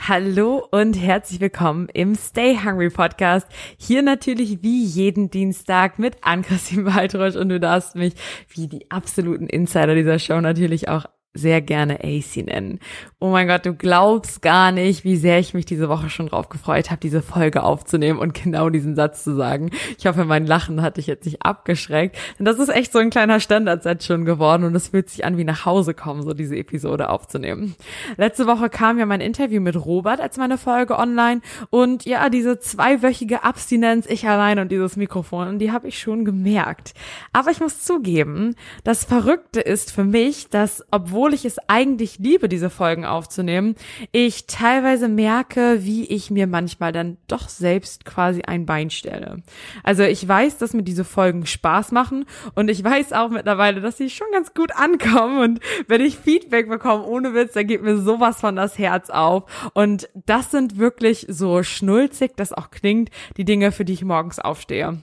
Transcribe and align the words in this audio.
Hallo 0.00 0.66
und 0.70 0.94
herzlich 0.94 1.40
willkommen 1.40 1.88
im 1.92 2.14
Stay 2.14 2.56
Hungry 2.56 2.90
Podcast. 2.90 3.48
Hier 3.76 4.02
natürlich 4.02 4.62
wie 4.62 4.84
jeden 4.84 5.30
Dienstag 5.30 5.98
mit 5.98 6.18
Ann-Christine 6.22 6.84
Waldrösch 6.84 7.34
und 7.34 7.48
du 7.48 7.58
darfst 7.58 7.96
mich 7.96 8.14
wie 8.50 8.68
die 8.68 8.90
absoluten 8.90 9.48
Insider 9.48 9.94
dieser 9.94 10.18
Show 10.18 10.40
natürlich 10.40 10.88
auch 10.88 11.06
sehr 11.36 11.60
gerne 11.60 12.00
AC 12.02 12.44
nennen. 12.46 12.80
Oh 13.18 13.30
mein 13.30 13.48
Gott, 13.48 13.64
du 13.66 13.74
glaubst 13.74 14.42
gar 14.42 14.72
nicht, 14.72 15.04
wie 15.04 15.16
sehr 15.16 15.38
ich 15.38 15.54
mich 15.54 15.64
diese 15.64 15.88
Woche 15.88 16.10
schon 16.10 16.28
drauf 16.28 16.48
gefreut 16.48 16.90
habe, 16.90 17.00
diese 17.00 17.22
Folge 17.22 17.62
aufzunehmen 17.62 18.18
und 18.18 18.34
genau 18.34 18.70
diesen 18.70 18.94
Satz 18.94 19.24
zu 19.24 19.34
sagen. 19.34 19.70
Ich 19.98 20.06
hoffe, 20.06 20.24
mein 20.24 20.46
Lachen 20.46 20.82
hat 20.82 20.96
dich 20.96 21.06
jetzt 21.06 21.24
nicht 21.24 21.42
abgeschreckt. 21.42 22.16
Denn 22.38 22.44
das 22.44 22.58
ist 22.58 22.68
echt 22.68 22.92
so 22.92 22.98
ein 22.98 23.10
kleiner 23.10 23.40
Standardsatz 23.40 24.06
schon 24.06 24.24
geworden 24.24 24.64
und 24.64 24.74
es 24.74 24.88
fühlt 24.88 25.08
sich 25.08 25.24
an 25.24 25.36
wie 25.36 25.44
nach 25.44 25.64
Hause 25.64 25.94
kommen, 25.94 26.22
so 26.22 26.34
diese 26.34 26.56
Episode 26.56 27.08
aufzunehmen. 27.10 27.74
Letzte 28.16 28.46
Woche 28.46 28.68
kam 28.68 28.98
ja 28.98 29.06
mein 29.06 29.20
Interview 29.20 29.60
mit 29.60 29.76
Robert 29.76 30.20
als 30.20 30.36
meine 30.36 30.58
Folge 30.58 30.98
online 30.98 31.40
und 31.70 32.04
ja, 32.04 32.28
diese 32.28 32.58
zweiwöchige 32.58 33.44
Abstinenz, 33.44 34.06
ich 34.06 34.28
allein 34.28 34.58
und 34.58 34.70
dieses 34.72 34.96
Mikrofon, 34.96 35.58
die 35.58 35.72
habe 35.72 35.88
ich 35.88 35.98
schon 35.98 36.24
gemerkt. 36.24 36.94
Aber 37.32 37.50
ich 37.50 37.60
muss 37.60 37.82
zugeben, 37.82 38.54
das 38.84 39.04
Verrückte 39.04 39.60
ist 39.60 39.92
für 39.92 40.04
mich, 40.04 40.48
dass 40.48 40.84
obwohl 40.90 41.25
obwohl 41.26 41.34
ich 41.34 41.44
es 41.44 41.58
eigentlich 41.66 42.20
liebe, 42.20 42.48
diese 42.48 42.70
Folgen 42.70 43.04
aufzunehmen, 43.04 43.74
ich 44.12 44.46
teilweise 44.46 45.08
merke, 45.08 45.84
wie 45.84 46.04
ich 46.04 46.30
mir 46.30 46.46
manchmal 46.46 46.92
dann 46.92 47.16
doch 47.26 47.48
selbst 47.48 48.04
quasi 48.04 48.42
ein 48.42 48.64
Bein 48.64 48.90
stelle. 48.90 49.42
Also 49.82 50.04
ich 50.04 50.28
weiß, 50.28 50.58
dass 50.58 50.72
mir 50.72 50.84
diese 50.84 51.02
Folgen 51.02 51.44
Spaß 51.44 51.90
machen 51.90 52.26
und 52.54 52.70
ich 52.70 52.84
weiß 52.84 53.12
auch 53.12 53.30
mittlerweile, 53.30 53.80
dass 53.80 53.96
sie 53.96 54.08
schon 54.08 54.28
ganz 54.30 54.54
gut 54.54 54.70
ankommen 54.76 55.40
und 55.40 55.60
wenn 55.88 56.00
ich 56.00 56.16
Feedback 56.16 56.68
bekomme, 56.68 57.02
ohne 57.02 57.34
Witz, 57.34 57.54
dann 57.54 57.66
geht 57.66 57.82
mir 57.82 57.98
sowas 57.98 58.40
von 58.40 58.54
das 58.54 58.78
Herz 58.78 59.10
auf 59.10 59.70
und 59.74 60.08
das 60.26 60.52
sind 60.52 60.78
wirklich 60.78 61.26
so 61.28 61.64
schnulzig, 61.64 62.36
das 62.36 62.52
auch 62.52 62.70
klingt, 62.70 63.10
die 63.36 63.44
Dinge, 63.44 63.72
für 63.72 63.84
die 63.84 63.94
ich 63.94 64.04
morgens 64.04 64.38
aufstehe. 64.38 65.02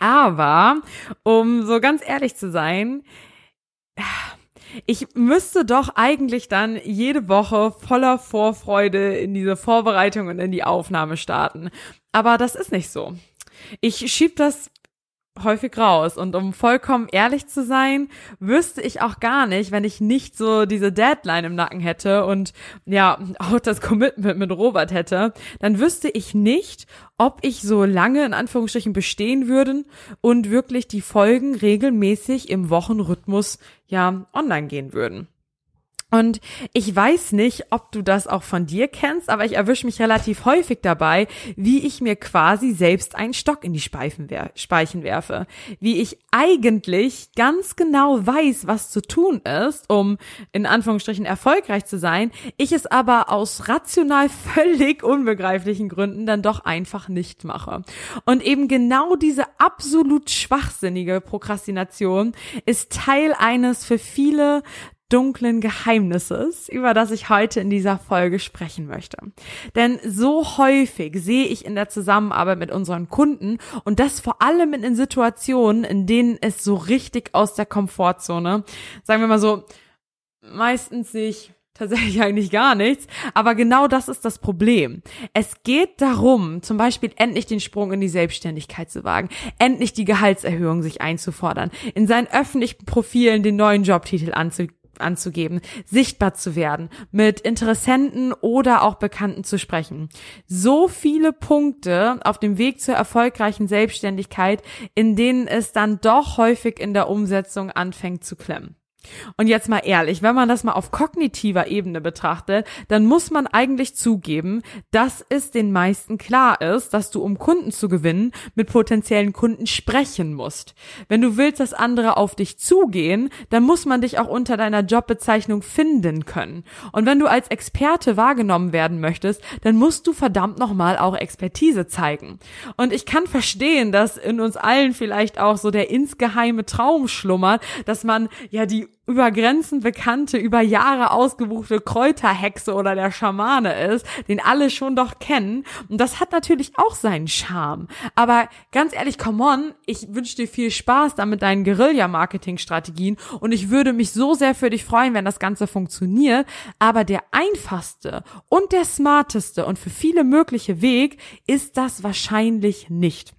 Aber, 0.00 0.80
um 1.22 1.64
so 1.64 1.78
ganz 1.78 2.02
ehrlich 2.04 2.34
zu 2.34 2.50
sein, 2.50 3.04
ich 4.86 5.06
müsste 5.14 5.64
doch 5.64 5.90
eigentlich 5.94 6.48
dann 6.48 6.78
jede 6.82 7.28
Woche 7.28 7.72
voller 7.72 8.18
Vorfreude 8.18 9.16
in 9.16 9.34
diese 9.34 9.56
Vorbereitung 9.56 10.28
und 10.28 10.38
in 10.38 10.52
die 10.52 10.64
Aufnahme 10.64 11.16
starten. 11.16 11.70
Aber 12.12 12.38
das 12.38 12.54
ist 12.54 12.72
nicht 12.72 12.90
so. 12.90 13.14
Ich 13.80 14.12
schieb 14.12 14.36
das 14.36 14.70
häufig 15.42 15.76
raus. 15.76 16.16
Und 16.16 16.34
um 16.34 16.52
vollkommen 16.52 17.08
ehrlich 17.10 17.46
zu 17.46 17.64
sein, 17.64 18.08
wüsste 18.38 18.82
ich 18.82 19.00
auch 19.00 19.20
gar 19.20 19.46
nicht, 19.46 19.70
wenn 19.70 19.84
ich 19.84 20.00
nicht 20.00 20.36
so 20.36 20.66
diese 20.66 20.92
Deadline 20.92 21.44
im 21.44 21.54
Nacken 21.54 21.80
hätte 21.80 22.24
und 22.26 22.52
ja, 22.84 23.18
auch 23.38 23.60
das 23.60 23.80
Commitment 23.80 24.38
mit 24.38 24.50
Robert 24.50 24.92
hätte, 24.92 25.32
dann 25.60 25.78
wüsste 25.78 26.08
ich 26.08 26.34
nicht, 26.34 26.86
ob 27.18 27.38
ich 27.42 27.62
so 27.62 27.84
lange 27.84 28.24
in 28.24 28.34
Anführungsstrichen 28.34 28.92
bestehen 28.92 29.48
würden 29.48 29.86
und 30.20 30.50
wirklich 30.50 30.88
die 30.88 31.00
Folgen 31.00 31.54
regelmäßig 31.54 32.50
im 32.50 32.70
Wochenrhythmus 32.70 33.58
ja 33.86 34.26
online 34.32 34.68
gehen 34.68 34.92
würden. 34.92 35.28
Und 36.12 36.40
ich 36.74 36.94
weiß 36.94 37.32
nicht, 37.32 37.64
ob 37.70 37.90
du 37.90 38.02
das 38.02 38.26
auch 38.26 38.42
von 38.42 38.66
dir 38.66 38.86
kennst, 38.86 39.30
aber 39.30 39.46
ich 39.46 39.54
erwische 39.54 39.86
mich 39.86 39.98
relativ 39.98 40.44
häufig 40.44 40.80
dabei, 40.82 41.26
wie 41.56 41.86
ich 41.86 42.02
mir 42.02 42.16
quasi 42.16 42.72
selbst 42.72 43.16
einen 43.16 43.32
Stock 43.32 43.64
in 43.64 43.72
die 43.72 43.80
Speichen 43.80 44.28
werfe. 44.28 45.46
Wie 45.80 46.02
ich 46.02 46.18
eigentlich 46.30 47.30
ganz 47.34 47.76
genau 47.76 48.26
weiß, 48.26 48.66
was 48.66 48.90
zu 48.90 49.00
tun 49.00 49.40
ist, 49.40 49.88
um 49.88 50.18
in 50.52 50.66
Anführungsstrichen 50.66 51.24
erfolgreich 51.24 51.86
zu 51.86 51.98
sein, 51.98 52.30
ich 52.58 52.72
es 52.72 52.84
aber 52.84 53.30
aus 53.30 53.68
rational 53.68 54.28
völlig 54.54 55.02
unbegreiflichen 55.02 55.88
Gründen 55.88 56.26
dann 56.26 56.42
doch 56.42 56.66
einfach 56.66 57.08
nicht 57.08 57.44
mache. 57.44 57.84
Und 58.26 58.42
eben 58.42 58.68
genau 58.68 59.16
diese 59.16 59.44
absolut 59.58 60.28
schwachsinnige 60.28 61.22
Prokrastination 61.22 62.34
ist 62.66 62.92
Teil 62.92 63.34
eines 63.38 63.86
für 63.86 63.98
viele 63.98 64.62
dunklen 65.12 65.60
Geheimnisses, 65.60 66.68
über 66.68 66.94
das 66.94 67.10
ich 67.10 67.28
heute 67.28 67.60
in 67.60 67.70
dieser 67.70 67.98
Folge 67.98 68.38
sprechen 68.38 68.86
möchte. 68.86 69.18
Denn 69.74 69.98
so 70.06 70.56
häufig 70.56 71.22
sehe 71.22 71.46
ich 71.46 71.64
in 71.64 71.74
der 71.74 71.88
Zusammenarbeit 71.88 72.58
mit 72.58 72.70
unseren 72.70 73.08
Kunden 73.08 73.58
und 73.84 74.00
das 74.00 74.20
vor 74.20 74.40
allem 74.40 74.72
in 74.72 74.96
Situationen, 74.96 75.84
in 75.84 76.06
denen 76.06 76.38
es 76.40 76.64
so 76.64 76.74
richtig 76.74 77.30
aus 77.34 77.54
der 77.54 77.66
Komfortzone, 77.66 78.64
sagen 79.02 79.20
wir 79.20 79.28
mal 79.28 79.38
so, 79.38 79.64
meistens 80.40 81.12
sehe 81.12 81.28
ich 81.28 81.52
tatsächlich 81.74 82.20
eigentlich 82.22 82.50
gar 82.50 82.74
nichts. 82.74 83.06
Aber 83.34 83.54
genau 83.54 83.88
das 83.88 84.08
ist 84.08 84.24
das 84.24 84.38
Problem. 84.38 85.02
Es 85.34 85.62
geht 85.62 86.00
darum, 86.00 86.62
zum 86.62 86.76
Beispiel 86.76 87.10
endlich 87.16 87.46
den 87.46 87.60
Sprung 87.60 87.92
in 87.92 88.00
die 88.00 88.08
Selbstständigkeit 88.08 88.90
zu 88.90 89.04
wagen, 89.04 89.28
endlich 89.58 89.92
die 89.92 90.04
Gehaltserhöhung 90.04 90.82
sich 90.82 91.00
einzufordern, 91.00 91.70
in 91.94 92.06
seinen 92.06 92.28
öffentlichen 92.28 92.84
Profilen 92.84 93.42
den 93.42 93.56
neuen 93.56 93.84
Jobtitel 93.84 94.32
anzugeben 94.32 94.81
anzugeben, 94.98 95.60
sichtbar 95.84 96.34
zu 96.34 96.56
werden, 96.56 96.90
mit 97.10 97.40
Interessenten 97.40 98.32
oder 98.32 98.82
auch 98.82 98.96
Bekannten 98.96 99.44
zu 99.44 99.58
sprechen. 99.58 100.08
So 100.46 100.88
viele 100.88 101.32
Punkte 101.32 102.20
auf 102.24 102.38
dem 102.38 102.58
Weg 102.58 102.80
zur 102.80 102.94
erfolgreichen 102.94 103.68
Selbstständigkeit, 103.68 104.62
in 104.94 105.16
denen 105.16 105.46
es 105.46 105.72
dann 105.72 106.00
doch 106.00 106.36
häufig 106.38 106.78
in 106.78 106.94
der 106.94 107.08
Umsetzung 107.08 107.70
anfängt 107.70 108.24
zu 108.24 108.36
klemmen. 108.36 108.76
Und 109.36 109.46
jetzt 109.46 109.68
mal 109.68 109.78
ehrlich, 109.84 110.22
wenn 110.22 110.34
man 110.34 110.48
das 110.48 110.64
mal 110.64 110.72
auf 110.72 110.90
kognitiver 110.90 111.66
Ebene 111.66 112.00
betrachtet, 112.00 112.66
dann 112.88 113.04
muss 113.06 113.30
man 113.30 113.46
eigentlich 113.46 113.94
zugeben, 113.94 114.62
dass 114.90 115.24
es 115.28 115.50
den 115.50 115.72
meisten 115.72 116.18
klar 116.18 116.60
ist, 116.60 116.94
dass 116.94 117.10
du, 117.10 117.22
um 117.22 117.38
Kunden 117.38 117.72
zu 117.72 117.88
gewinnen, 117.88 118.32
mit 118.54 118.70
potenziellen 118.70 119.32
Kunden 119.32 119.66
sprechen 119.66 120.34
musst. 120.34 120.74
Wenn 121.08 121.20
du 121.20 121.36
willst, 121.36 121.60
dass 121.60 121.74
andere 121.74 122.16
auf 122.16 122.34
dich 122.34 122.58
zugehen, 122.58 123.30
dann 123.50 123.62
muss 123.62 123.86
man 123.86 124.00
dich 124.00 124.18
auch 124.18 124.28
unter 124.28 124.56
deiner 124.56 124.80
Jobbezeichnung 124.80 125.62
finden 125.62 126.24
können. 126.24 126.64
Und 126.92 127.06
wenn 127.06 127.18
du 127.18 127.26
als 127.26 127.48
Experte 127.48 128.16
wahrgenommen 128.16 128.72
werden 128.72 129.00
möchtest, 129.00 129.42
dann 129.62 129.76
musst 129.76 130.06
du 130.06 130.12
verdammt 130.12 130.58
nochmal 130.58 130.98
auch 130.98 131.16
Expertise 131.16 131.86
zeigen. 131.86 132.38
Und 132.76 132.92
ich 132.92 133.06
kann 133.06 133.26
verstehen, 133.26 133.92
dass 133.92 134.16
in 134.16 134.40
uns 134.40 134.56
allen 134.56 134.94
vielleicht 134.94 135.38
auch 135.38 135.56
so 135.56 135.70
der 135.70 135.90
insgeheime 135.90 136.64
Traum 136.66 137.08
schlummert, 137.08 137.62
dass 137.86 138.04
man 138.04 138.28
ja 138.50 138.66
die 138.66 138.88
über 139.06 139.30
Grenzen 139.32 139.80
bekannte, 139.80 140.38
über 140.38 140.60
Jahre 140.60 141.10
ausgebuchte 141.10 141.80
Kräuterhexe 141.80 142.72
oder 142.72 142.94
der 142.94 143.10
Schamane 143.10 143.86
ist, 143.88 144.06
den 144.28 144.40
alle 144.40 144.70
schon 144.70 144.94
doch 144.94 145.18
kennen. 145.18 145.64
Und 145.88 146.00
das 146.00 146.20
hat 146.20 146.30
natürlich 146.30 146.72
auch 146.76 146.94
seinen 146.94 147.26
Charme. 147.26 147.88
Aber 148.14 148.48
ganz 148.70 148.94
ehrlich, 148.94 149.18
come 149.18 149.44
on, 149.44 149.74
ich 149.86 150.14
wünsche 150.14 150.36
dir 150.36 150.46
viel 150.46 150.70
Spaß 150.70 151.16
da 151.16 151.26
mit 151.26 151.42
deinen 151.42 151.64
Guerilla-Marketing-Strategien 151.64 153.16
und 153.40 153.52
ich 153.52 153.70
würde 153.70 153.92
mich 153.92 154.12
so 154.12 154.34
sehr 154.34 154.54
für 154.54 154.70
dich 154.70 154.84
freuen, 154.84 155.14
wenn 155.14 155.24
das 155.24 155.40
Ganze 155.40 155.66
funktioniert. 155.66 156.46
Aber 156.78 157.04
der 157.04 157.22
einfachste 157.32 158.22
und 158.48 158.72
der 158.72 158.84
smarteste 158.84 159.66
und 159.66 159.78
für 159.78 159.90
viele 159.90 160.22
mögliche 160.22 160.80
Weg 160.80 161.18
ist 161.46 161.76
das 161.76 162.04
wahrscheinlich 162.04 162.88
nicht. 162.88 163.34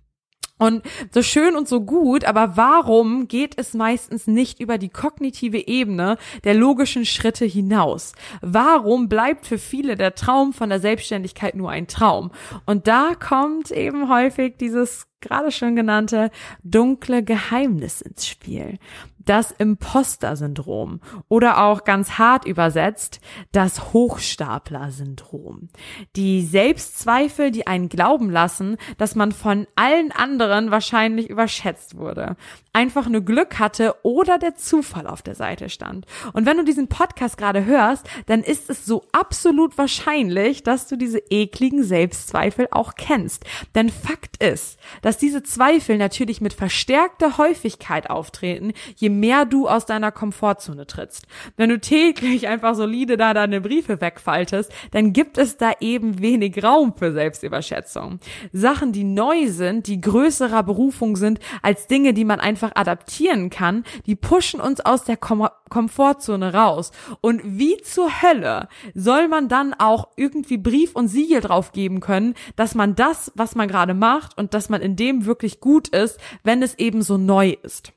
Und 0.63 0.81
so 1.12 1.21
schön 1.21 1.57
und 1.57 1.68
so 1.68 1.81
gut, 1.81 2.24
aber 2.24 2.56
warum 2.56 3.27
geht 3.27 3.57
es 3.57 3.74
meistens 3.74 4.27
nicht 4.27 4.62
über 4.62 4.77
die 4.77 4.88
kognitive 4.88 5.68
Ebene 5.68 6.18
der 6.45 6.54
logischen 6.54 7.04
Schritte 7.04 7.44
hinaus? 7.44 8.13
Warum 8.42 9.10
bleibt 9.10 9.45
für 9.45 9.57
viele 9.57 9.98
der 9.98 10.15
Traum 10.15 10.54
von 10.54 10.69
der 10.69 10.80
Selbstständigkeit 10.80 11.56
nur 11.56 11.69
ein 11.69 11.88
Traum? 11.88 12.31
Und 12.65 12.88
da 12.88 13.12
kommt 13.13 13.71
eben 13.71 14.07
häufig 14.07 14.56
dieses 14.57 15.06
gerade 15.19 15.51
schon 15.51 15.75
genannte 15.75 16.31
dunkle 16.63 17.24
Geheimnis 17.24 18.01
ins 18.01 18.27
Spiel. 18.27 18.77
Das 19.25 19.51
Imposter-Syndrom 19.51 20.99
oder 21.29 21.63
auch 21.63 21.83
ganz 21.83 22.17
hart 22.17 22.45
übersetzt 22.45 23.19
das 23.51 23.93
Hochstapler-Syndrom. 23.93 25.69
Die 26.15 26.43
Selbstzweifel, 26.43 27.51
die 27.51 27.67
einen 27.67 27.89
glauben 27.89 28.29
lassen, 28.29 28.77
dass 28.97 29.15
man 29.15 29.31
von 29.31 29.67
allen 29.75 30.11
anderen 30.11 30.71
wahrscheinlich 30.71 31.29
überschätzt 31.29 31.97
wurde, 31.97 32.35
einfach 32.73 33.07
nur 33.07 33.21
Glück 33.21 33.59
hatte 33.59 33.95
oder 34.03 34.39
der 34.39 34.55
Zufall 34.55 35.07
auf 35.07 35.21
der 35.21 35.35
Seite 35.35 35.69
stand. 35.69 36.05
Und 36.33 36.45
wenn 36.45 36.57
du 36.57 36.63
diesen 36.63 36.87
Podcast 36.87 37.37
gerade 37.37 37.65
hörst, 37.65 38.07
dann 38.25 38.41
ist 38.41 38.69
es 38.69 38.85
so 38.85 39.03
absolut 39.11 39.77
wahrscheinlich, 39.77 40.63
dass 40.63 40.87
du 40.87 40.97
diese 40.97 41.19
ekligen 41.29 41.83
Selbstzweifel 41.83 42.67
auch 42.71 42.95
kennst. 42.95 43.45
Denn 43.75 43.89
Fakt 43.89 44.43
ist, 44.43 44.79
dass 45.01 45.17
diese 45.17 45.43
Zweifel 45.43 45.97
natürlich 45.97 46.41
mit 46.41 46.53
verstärkter 46.53 47.37
Häufigkeit 47.37 48.09
auftreten, 48.09 48.73
je 48.95 49.09
mehr 49.19 49.45
du 49.45 49.68
aus 49.68 49.86
deiner 49.86 50.12
Komfortzone 50.12 50.88
trittst. 50.88 51.27
Wenn 51.57 51.69
du 51.69 51.80
täglich 51.80 52.48
einfach 52.48 52.75
solide 52.75 53.18
da 53.18 53.33
deine 53.33 53.62
Briefe 53.62 54.01
wegfaltest, 54.01 54.71
dann 54.92 55.13
gibt 55.13 55.38
es 55.38 55.57
da 55.57 55.71
eben 55.80 56.19
wenig 56.19 56.63
Raum 56.63 56.94
für 56.95 57.12
Selbstüberschätzung. 57.12 58.19
Sachen, 58.51 58.92
die 58.92 59.04
neu 59.04 59.48
sind, 59.48 59.88
die 59.88 60.01
größerer 60.01 60.63
Berufung 60.63 61.15
sind 61.15 61.39
als 61.62 61.88
Dinge, 61.88 62.13
die 62.13 62.25
man 62.25 62.39
einfach 62.39 62.71
adaptieren 62.75 63.50
kann, 63.50 63.83
die 64.06 64.15
pushen 64.15 64.60
uns 64.60 64.81
aus 64.81 65.04
der 65.04 65.18
Kom 65.18 65.48
Komfortzone 65.69 66.54
raus. 66.54 66.92
Und 67.19 67.42
wie 67.44 67.77
zur 67.77 68.21
Hölle 68.21 68.68
soll 68.94 69.27
man 69.27 69.48
dann 69.48 69.74
auch 69.74 70.09
irgendwie 70.16 70.57
Brief 70.57 70.95
und 70.95 71.07
Siegel 71.07 71.42
drauf 71.42 71.71
geben 71.71 72.00
können, 72.00 72.36
dass 72.56 72.75
man 72.75 72.95
das, 72.95 73.31
was 73.36 73.56
man 73.56 73.68
gerade 73.68 73.95
macht 73.95 74.38
und 74.38 74.54
dass 74.54 74.69
man 74.69 74.81
in 74.81 74.95
dem 74.95 75.25
wirklich 75.25 75.59
gut 75.59 75.88
ist, 75.88 76.19
wenn 76.44 76.62
es 76.62 76.77
eben 76.77 77.01
so 77.01 77.18
neu 77.18 77.56
ist. 77.63 77.92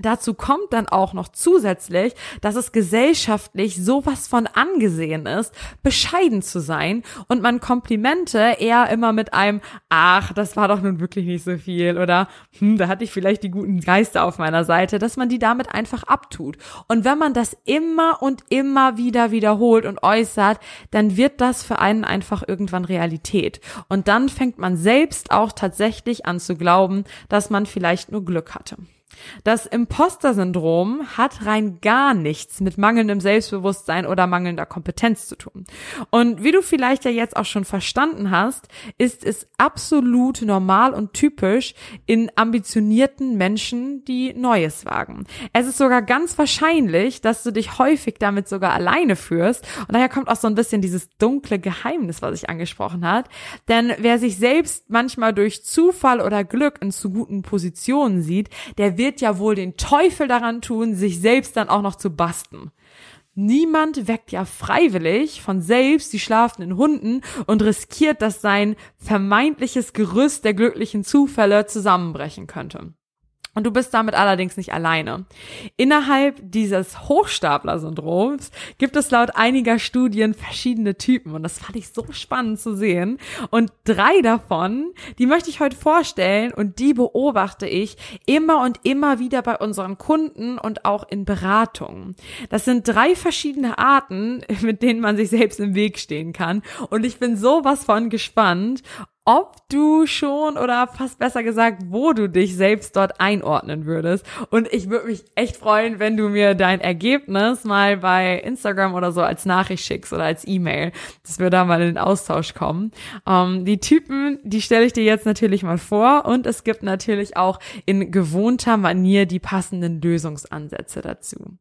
Dazu 0.00 0.34
kommt 0.34 0.72
dann 0.72 0.88
auch 0.88 1.12
noch 1.12 1.28
zusätzlich, 1.28 2.14
dass 2.40 2.54
es 2.54 2.72
gesellschaftlich 2.72 3.82
sowas 3.82 4.28
von 4.28 4.46
angesehen 4.46 5.26
ist, 5.26 5.54
bescheiden 5.82 6.42
zu 6.42 6.60
sein 6.60 7.02
und 7.28 7.42
man 7.42 7.60
Komplimente 7.60 8.56
eher 8.58 8.88
immer 8.90 9.12
mit 9.12 9.34
einem, 9.34 9.60
ach, 9.88 10.32
das 10.32 10.56
war 10.56 10.68
doch 10.68 10.80
nun 10.80 11.00
wirklich 11.00 11.26
nicht 11.26 11.44
so 11.44 11.56
viel 11.56 11.98
oder, 11.98 12.28
hm, 12.58 12.78
da 12.78 12.88
hatte 12.88 13.04
ich 13.04 13.10
vielleicht 13.10 13.42
die 13.42 13.50
guten 13.50 13.80
Geister 13.80 14.24
auf 14.24 14.38
meiner 14.38 14.64
Seite, 14.64 14.98
dass 14.98 15.16
man 15.16 15.28
die 15.28 15.38
damit 15.38 15.74
einfach 15.74 16.04
abtut. 16.04 16.56
Und 16.86 17.04
wenn 17.04 17.18
man 17.18 17.34
das 17.34 17.56
immer 17.64 18.22
und 18.22 18.44
immer 18.48 18.96
wieder 18.96 19.30
wiederholt 19.30 19.86
und 19.86 20.02
äußert, 20.02 20.58
dann 20.90 21.16
wird 21.16 21.40
das 21.40 21.62
für 21.62 21.78
einen 21.78 22.04
einfach 22.04 22.42
irgendwann 22.46 22.84
Realität. 22.84 23.60
Und 23.88 24.08
dann 24.08 24.28
fängt 24.28 24.58
man 24.58 24.76
selbst 24.76 25.30
auch 25.30 25.52
tatsächlich 25.52 26.26
an 26.26 26.40
zu 26.40 26.56
glauben, 26.56 27.04
dass 27.28 27.50
man 27.50 27.66
vielleicht 27.66 28.12
nur 28.12 28.24
Glück 28.24 28.54
hatte. 28.54 28.76
Das 29.44 29.66
Imposter-Syndrom 29.66 31.06
hat 31.16 31.46
rein 31.46 31.80
gar 31.80 32.14
nichts 32.14 32.60
mit 32.60 32.78
mangelndem 32.78 33.20
Selbstbewusstsein 33.20 34.06
oder 34.06 34.26
mangelnder 34.26 34.66
Kompetenz 34.66 35.26
zu 35.26 35.36
tun. 35.36 35.64
Und 36.10 36.42
wie 36.42 36.52
du 36.52 36.62
vielleicht 36.62 37.04
ja 37.04 37.10
jetzt 37.10 37.36
auch 37.36 37.44
schon 37.44 37.64
verstanden 37.64 38.30
hast, 38.30 38.68
ist 38.98 39.24
es 39.24 39.46
absolut 39.58 40.42
normal 40.42 40.94
und 40.94 41.12
typisch 41.12 41.74
in 42.06 42.30
ambitionierten 42.36 43.36
Menschen, 43.36 44.04
die 44.04 44.34
Neues 44.34 44.84
wagen. 44.84 45.24
Es 45.52 45.66
ist 45.66 45.78
sogar 45.78 46.02
ganz 46.02 46.36
wahrscheinlich, 46.38 47.20
dass 47.20 47.42
du 47.42 47.50
dich 47.50 47.78
häufig 47.78 48.16
damit 48.18 48.48
sogar 48.48 48.72
alleine 48.72 49.16
führst. 49.16 49.66
Und 49.80 49.94
daher 49.94 50.08
kommt 50.08 50.28
auch 50.28 50.36
so 50.36 50.46
ein 50.46 50.54
bisschen 50.54 50.82
dieses 50.82 51.08
dunkle 51.18 51.58
Geheimnis, 51.58 52.22
was 52.22 52.34
ich 52.34 52.50
angesprochen 52.50 53.06
hat. 53.06 53.28
Denn 53.68 53.92
wer 53.98 54.18
sich 54.18 54.36
selbst 54.36 54.90
manchmal 54.90 55.32
durch 55.32 55.64
Zufall 55.64 56.20
oder 56.20 56.44
Glück 56.44 56.78
in 56.80 56.92
zu 56.92 57.10
guten 57.10 57.42
Positionen 57.42 58.22
sieht, 58.22 58.50
der 58.76 58.98
wird 58.98 59.07
ja 59.20 59.38
wohl 59.38 59.54
den 59.54 59.76
Teufel 59.76 60.28
daran 60.28 60.60
tun, 60.60 60.94
sich 60.94 61.20
selbst 61.20 61.56
dann 61.56 61.68
auch 61.68 61.82
noch 61.82 61.96
zu 61.96 62.10
basten. 62.10 62.70
Niemand 63.34 64.08
weckt 64.08 64.32
ja 64.32 64.44
freiwillig 64.44 65.42
von 65.42 65.62
selbst 65.62 66.12
die 66.12 66.18
schlafenden 66.18 66.76
Hunden 66.76 67.20
und 67.46 67.62
riskiert, 67.62 68.20
dass 68.20 68.40
sein 68.40 68.74
vermeintliches 68.96 69.92
Gerüst 69.92 70.44
der 70.44 70.54
glücklichen 70.54 71.04
Zufälle 71.04 71.66
zusammenbrechen 71.66 72.48
könnte. 72.48 72.94
Und 73.58 73.64
du 73.64 73.72
bist 73.72 73.92
damit 73.92 74.14
allerdings 74.14 74.56
nicht 74.56 74.72
alleine. 74.72 75.24
Innerhalb 75.76 76.36
dieses 76.40 77.08
Hochstapler-Syndroms 77.08 78.52
gibt 78.78 78.94
es 78.94 79.10
laut 79.10 79.34
einiger 79.34 79.80
Studien 79.80 80.32
verschiedene 80.32 80.96
Typen 80.96 81.34
und 81.34 81.42
das 81.42 81.58
fand 81.58 81.74
ich 81.74 81.88
so 81.88 82.06
spannend 82.12 82.60
zu 82.60 82.76
sehen. 82.76 83.18
Und 83.50 83.72
drei 83.82 84.22
davon, 84.22 84.92
die 85.18 85.26
möchte 85.26 85.50
ich 85.50 85.58
heute 85.58 85.74
vorstellen 85.74 86.54
und 86.54 86.78
die 86.78 86.94
beobachte 86.94 87.66
ich 87.66 87.96
immer 88.26 88.62
und 88.62 88.78
immer 88.84 89.18
wieder 89.18 89.42
bei 89.42 89.56
unseren 89.56 89.98
Kunden 89.98 90.56
und 90.56 90.84
auch 90.84 91.08
in 91.08 91.24
Beratungen. 91.24 92.14
Das 92.50 92.64
sind 92.64 92.86
drei 92.86 93.16
verschiedene 93.16 93.76
Arten, 93.76 94.42
mit 94.60 94.84
denen 94.84 95.00
man 95.00 95.16
sich 95.16 95.30
selbst 95.30 95.58
im 95.58 95.74
Weg 95.74 95.98
stehen 95.98 96.32
kann 96.32 96.62
und 96.90 97.04
ich 97.04 97.18
bin 97.18 97.36
sowas 97.36 97.82
von 97.82 98.08
gespannt, 98.08 98.84
ob 99.28 99.56
du 99.68 100.06
schon 100.06 100.56
oder 100.56 100.86
fast 100.86 101.18
besser 101.18 101.42
gesagt, 101.42 101.82
wo 101.88 102.14
du 102.14 102.30
dich 102.30 102.56
selbst 102.56 102.96
dort 102.96 103.20
einordnen 103.20 103.84
würdest. 103.84 104.24
Und 104.48 104.72
ich 104.72 104.88
würde 104.88 105.08
mich 105.08 105.22
echt 105.34 105.58
freuen, 105.58 105.98
wenn 105.98 106.16
du 106.16 106.30
mir 106.30 106.54
dein 106.54 106.80
Ergebnis 106.80 107.64
mal 107.64 107.98
bei 107.98 108.38
Instagram 108.38 108.94
oder 108.94 109.12
so 109.12 109.20
als 109.20 109.44
Nachricht 109.44 109.84
schickst 109.84 110.14
oder 110.14 110.24
als 110.24 110.48
E-Mail, 110.48 110.92
dass 111.26 111.38
wir 111.38 111.50
da 111.50 111.66
mal 111.66 111.82
in 111.82 111.88
den 111.88 111.98
Austausch 111.98 112.54
kommen. 112.54 112.90
Ähm, 113.26 113.66
die 113.66 113.80
Typen, 113.80 114.38
die 114.44 114.62
stelle 114.62 114.86
ich 114.86 114.94
dir 114.94 115.04
jetzt 115.04 115.26
natürlich 115.26 115.62
mal 115.62 115.76
vor 115.76 116.24
und 116.24 116.46
es 116.46 116.64
gibt 116.64 116.82
natürlich 116.82 117.36
auch 117.36 117.58
in 117.84 118.10
gewohnter 118.10 118.78
Manier 118.78 119.26
die 119.26 119.40
passenden 119.40 120.00
Lösungsansätze 120.00 121.02
dazu. 121.02 121.58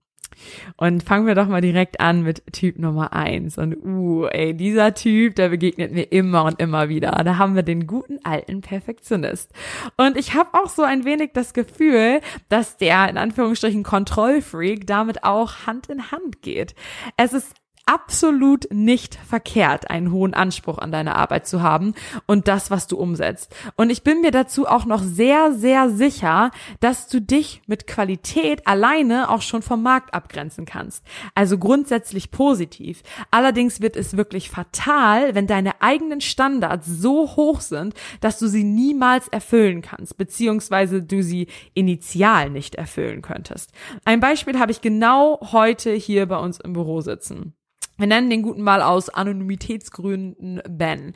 Und 0.75 1.03
fangen 1.03 1.27
wir 1.27 1.35
doch 1.35 1.47
mal 1.47 1.61
direkt 1.61 1.99
an 1.99 2.23
mit 2.23 2.43
Typ 2.51 2.79
Nummer 2.79 3.13
eins. 3.13 3.57
Und 3.57 3.75
uh, 3.83 4.25
ey, 4.27 4.53
dieser 4.53 4.93
Typ, 4.93 5.35
der 5.35 5.49
begegnet 5.49 5.91
mir 5.91 6.11
immer 6.11 6.45
und 6.45 6.59
immer 6.59 6.89
wieder. 6.89 7.11
Da 7.23 7.37
haben 7.37 7.55
wir 7.55 7.63
den 7.63 7.87
guten 7.87 8.19
alten 8.23 8.61
Perfektionist. 8.61 9.51
Und 9.97 10.17
ich 10.17 10.33
habe 10.33 10.49
auch 10.53 10.69
so 10.69 10.83
ein 10.83 11.05
wenig 11.05 11.31
das 11.33 11.53
Gefühl, 11.53 12.21
dass 12.49 12.77
der 12.77 13.09
in 13.09 13.17
Anführungsstrichen 13.17 13.83
Kontrollfreak 13.83 14.87
damit 14.87 15.23
auch 15.23 15.67
Hand 15.67 15.87
in 15.89 16.11
Hand 16.11 16.41
geht. 16.41 16.75
Es 17.17 17.33
ist 17.33 17.53
absolut 17.87 18.67
nicht 18.71 19.15
verkehrt, 19.15 19.89
einen 19.89 20.11
hohen 20.11 20.33
Anspruch 20.33 20.77
an 20.77 20.91
deine 20.91 21.15
Arbeit 21.15 21.47
zu 21.47 21.63
haben 21.63 21.93
und 22.25 22.47
das, 22.47 22.69
was 22.69 22.87
du 22.87 22.97
umsetzt. 22.97 23.55
Und 23.75 23.89
ich 23.89 24.03
bin 24.03 24.21
mir 24.21 24.31
dazu 24.31 24.67
auch 24.67 24.85
noch 24.85 25.01
sehr, 25.01 25.53
sehr 25.53 25.89
sicher, 25.89 26.51
dass 26.81 27.07
du 27.07 27.21
dich 27.21 27.61
mit 27.65 27.87
Qualität 27.87 28.67
alleine 28.67 29.29
auch 29.29 29.41
schon 29.41 29.61
vom 29.61 29.81
Markt 29.81 30.13
abgrenzen 30.13 30.65
kannst. 30.65 31.03
Also 31.33 31.57
grundsätzlich 31.57 32.29
positiv. 32.29 33.03
Allerdings 33.31 33.81
wird 33.81 33.95
es 33.95 34.17
wirklich 34.17 34.49
fatal, 34.49 35.33
wenn 35.33 35.47
deine 35.47 35.81
eigenen 35.81 36.19
Standards 36.19 36.87
so 36.87 37.35
hoch 37.35 37.61
sind, 37.61 37.93
dass 38.19 38.37
du 38.37 38.47
sie 38.47 38.65
niemals 38.65 39.29
erfüllen 39.29 39.81
kannst, 39.81 40.17
beziehungsweise 40.17 41.01
du 41.01 41.23
sie 41.23 41.47
initial 41.73 42.49
nicht 42.49 42.75
erfüllen 42.75 43.21
könntest. 43.21 43.71
Ein 44.03 44.19
Beispiel 44.19 44.59
habe 44.59 44.71
ich 44.73 44.81
genau 44.81 45.39
heute 45.53 45.93
hier 45.93 46.25
bei 46.25 46.37
uns 46.37 46.59
im 46.59 46.73
Büro 46.73 46.99
sitzen. 46.99 47.53
Wir 47.97 48.07
nennen 48.07 48.29
den 48.29 48.43
guten 48.43 48.61
mal 48.61 48.83
aus 48.83 49.09
Anonymitätsgründen 49.09 50.61
Ben. 50.69 51.13